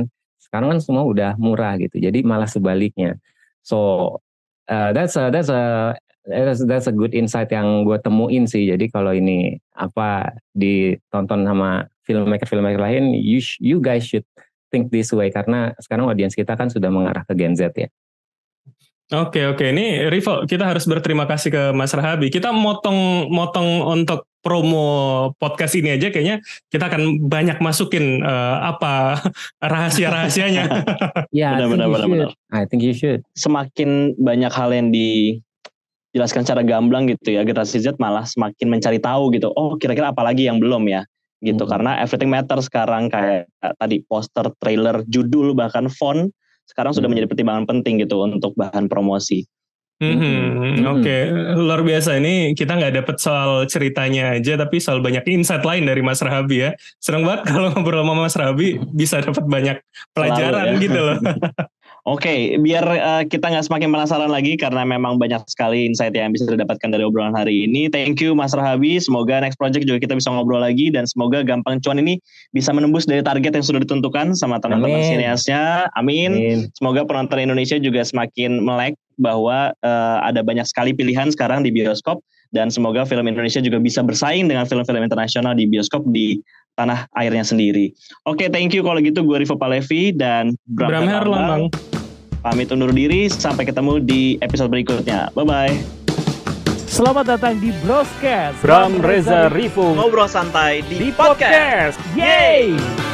sekarang 0.52 0.76
kan 0.76 0.80
semua 0.84 1.08
udah 1.08 1.32
murah 1.40 1.80
gitu. 1.80 1.96
Jadi 1.96 2.20
malah 2.20 2.44
sebaliknya. 2.44 3.16
So 3.64 4.20
uh, 4.68 4.92
that's 4.92 5.16
a 5.16 5.32
that's 5.32 5.48
a 5.48 5.96
that's, 6.28 6.60
that's 6.68 6.88
a 6.88 6.94
good 6.94 7.16
insight 7.16 7.48
yang 7.48 7.88
gue 7.88 7.96
temuin 7.96 8.44
sih. 8.44 8.68
Jadi 8.68 8.92
kalau 8.92 9.16
ini 9.16 9.56
apa 9.72 10.36
ditonton 10.52 11.48
sama 11.48 11.88
filmmaker 12.04 12.44
filmmaker 12.44 12.84
lain, 12.84 13.16
you 13.16 13.40
you 13.64 13.80
guys 13.80 14.04
should 14.04 14.28
think 14.68 14.92
this 14.92 15.08
way 15.16 15.32
karena 15.32 15.72
sekarang 15.80 16.04
audiens 16.04 16.36
kita 16.36 16.52
kan 16.52 16.68
sudah 16.68 16.92
mengarah 16.92 17.24
ke 17.24 17.32
Gen 17.32 17.56
Z 17.56 17.72
ya. 17.72 17.88
Oke 19.12 19.44
oke 19.44 19.76
ini 19.76 20.08
Rivo 20.08 20.48
kita 20.48 20.64
harus 20.64 20.88
berterima 20.88 21.28
kasih 21.28 21.52
ke 21.52 21.62
Mas 21.76 21.92
Rahabi. 21.92 22.32
Kita 22.32 22.48
motong 22.48 23.28
motong 23.28 23.84
untuk 23.84 24.24
promo 24.40 25.30
podcast 25.36 25.76
ini 25.76 26.00
aja 26.00 26.08
kayaknya 26.08 26.40
kita 26.72 26.88
akan 26.88 27.28
banyak 27.28 27.60
masukin 27.60 28.24
uh, 28.24 28.64
apa 28.72 29.20
rahasia 29.72 30.08
rahasianya. 30.08 30.64
ya, 31.28 31.54
benar, 31.60 31.92
benar, 31.92 32.08
benar, 32.08 32.30
I 32.56 32.64
think 32.64 32.80
you 32.80 32.96
should. 32.96 33.20
Semakin 33.36 34.16
banyak 34.16 34.48
hal 34.48 34.72
yang 34.72 34.88
dijelaskan 34.88 36.48
secara 36.48 36.64
gamblang 36.64 37.04
gitu 37.12 37.36
ya 37.36 37.44
generasi 37.44 37.84
Z 37.84 38.00
malah 38.00 38.24
semakin 38.24 38.66
mencari 38.72 38.96
tahu 38.96 39.28
gitu. 39.36 39.52
Oh 39.52 39.76
kira-kira 39.76 40.08
apa 40.08 40.24
lagi 40.24 40.48
yang 40.48 40.56
belum 40.56 40.88
ya? 40.88 41.04
gitu 41.42 41.66
hmm. 41.66 41.72
karena 41.74 41.90
everything 41.98 42.30
matter 42.30 42.54
sekarang 42.62 43.10
kayak 43.10 43.50
tadi 43.76 43.98
poster, 44.06 44.46
trailer, 44.62 45.02
judul 45.10 45.58
bahkan 45.58 45.90
font 45.90 46.30
sekarang 46.68 46.92
sudah 46.94 47.06
hmm. 47.06 47.18
menjadi 47.18 47.28
pertimbangan 47.30 47.64
penting 47.68 48.02
gitu 48.02 48.22
untuk 48.24 48.52
bahan 48.54 48.86
promosi. 48.86 49.44
Hmm, 50.02 50.18
hmm. 50.18 50.82
Oke, 50.98 50.98
okay. 50.98 51.20
luar 51.54 51.86
biasa 51.86 52.18
ini 52.18 52.58
kita 52.58 52.74
nggak 52.74 52.98
dapet 52.98 53.22
soal 53.22 53.70
ceritanya 53.70 54.34
aja, 54.34 54.58
tapi 54.58 54.82
soal 54.82 54.98
banyak 54.98 55.22
insight 55.30 55.62
lain 55.62 55.86
dari 55.86 56.02
Mas 56.02 56.18
Rahabi 56.18 56.66
ya. 56.66 56.70
Seneng 56.98 57.22
banget 57.22 57.46
kalau 57.54 57.70
ngobrol 57.70 58.02
sama 58.02 58.14
Mas 58.18 58.34
Rahabi 58.34 58.82
bisa 58.90 59.22
dapat 59.22 59.46
banyak 59.46 59.76
pelajaran 60.10 60.74
ya. 60.74 60.82
gitu 60.82 60.98
loh. 60.98 61.18
Oke, 62.02 62.26
okay, 62.26 62.38
biar 62.58 62.82
uh, 62.82 63.22
kita 63.22 63.46
nggak 63.46 63.62
semakin 63.62 63.94
penasaran 63.94 64.26
lagi 64.26 64.58
karena 64.58 64.82
memang 64.82 65.22
banyak 65.22 65.38
sekali 65.46 65.86
insight 65.86 66.10
yang 66.18 66.34
bisa 66.34 66.50
didapatkan 66.50 66.90
dari 66.90 67.06
obrolan 67.06 67.30
hari 67.30 67.62
ini. 67.62 67.86
Thank 67.86 68.18
you 68.18 68.34
Mas 68.34 68.50
Rahabi. 68.50 68.98
Semoga 68.98 69.38
next 69.38 69.54
project 69.54 69.86
juga 69.86 70.02
kita 70.02 70.18
bisa 70.18 70.34
ngobrol 70.34 70.66
lagi 70.66 70.90
dan 70.90 71.06
semoga 71.06 71.46
gampang 71.46 71.78
cuan 71.78 72.02
ini 72.02 72.18
bisa 72.50 72.74
menembus 72.74 73.06
dari 73.06 73.22
target 73.22 73.54
yang 73.54 73.62
sudah 73.62 73.86
ditentukan 73.86 74.34
sama 74.34 74.58
teman-teman 74.58 74.98
sineasnya. 74.98 75.94
Amin. 75.94 76.34
Amin. 76.34 76.58
Semoga 76.74 77.06
penonton 77.06 77.38
Indonesia 77.38 77.78
juga 77.78 78.02
semakin 78.02 78.58
melek 78.58 78.98
bahwa 79.22 79.70
uh, 79.86 80.18
ada 80.26 80.42
banyak 80.42 80.66
sekali 80.66 80.90
pilihan 80.98 81.30
sekarang 81.30 81.62
di 81.62 81.70
bioskop 81.70 82.18
dan 82.52 82.68
semoga 82.68 83.02
film 83.08 83.24
Indonesia 83.26 83.58
juga 83.58 83.80
bisa 83.80 84.04
bersaing 84.04 84.46
dengan 84.46 84.68
film-film 84.68 85.00
internasional 85.00 85.56
di 85.56 85.64
bioskop 85.66 86.04
di 86.12 86.38
tanah 86.76 87.08
airnya 87.16 87.44
sendiri. 87.44 87.92
Oke, 88.28 88.46
okay, 88.46 88.48
thank 88.52 88.72
you 88.72 88.84
kalau 88.84 89.00
gitu 89.00 89.24
gue 89.24 89.44
Rivo 89.44 89.56
Palevi 89.56 90.12
dan 90.12 90.56
Bram, 90.68 90.88
Bram 90.88 91.04
Herlambang. 91.08 91.64
Pamit 92.42 92.74
undur 92.74 92.90
diri, 92.90 93.30
sampai 93.30 93.64
ketemu 93.68 94.02
di 94.02 94.34
episode 94.42 94.68
berikutnya. 94.68 95.30
Bye-bye. 95.36 96.02
Selamat 96.90 97.24
datang 97.38 97.56
di 97.56 97.72
Broscast. 97.86 98.60
Bram 98.60 99.00
Reza 99.00 99.48
Rivo. 99.48 99.96
Ngobrol 99.96 100.28
santai 100.28 100.84
di, 100.90 101.08
di 101.08 101.10
podcast. 101.14 101.96
podcast. 101.96 101.96
Yeay! 102.18 103.11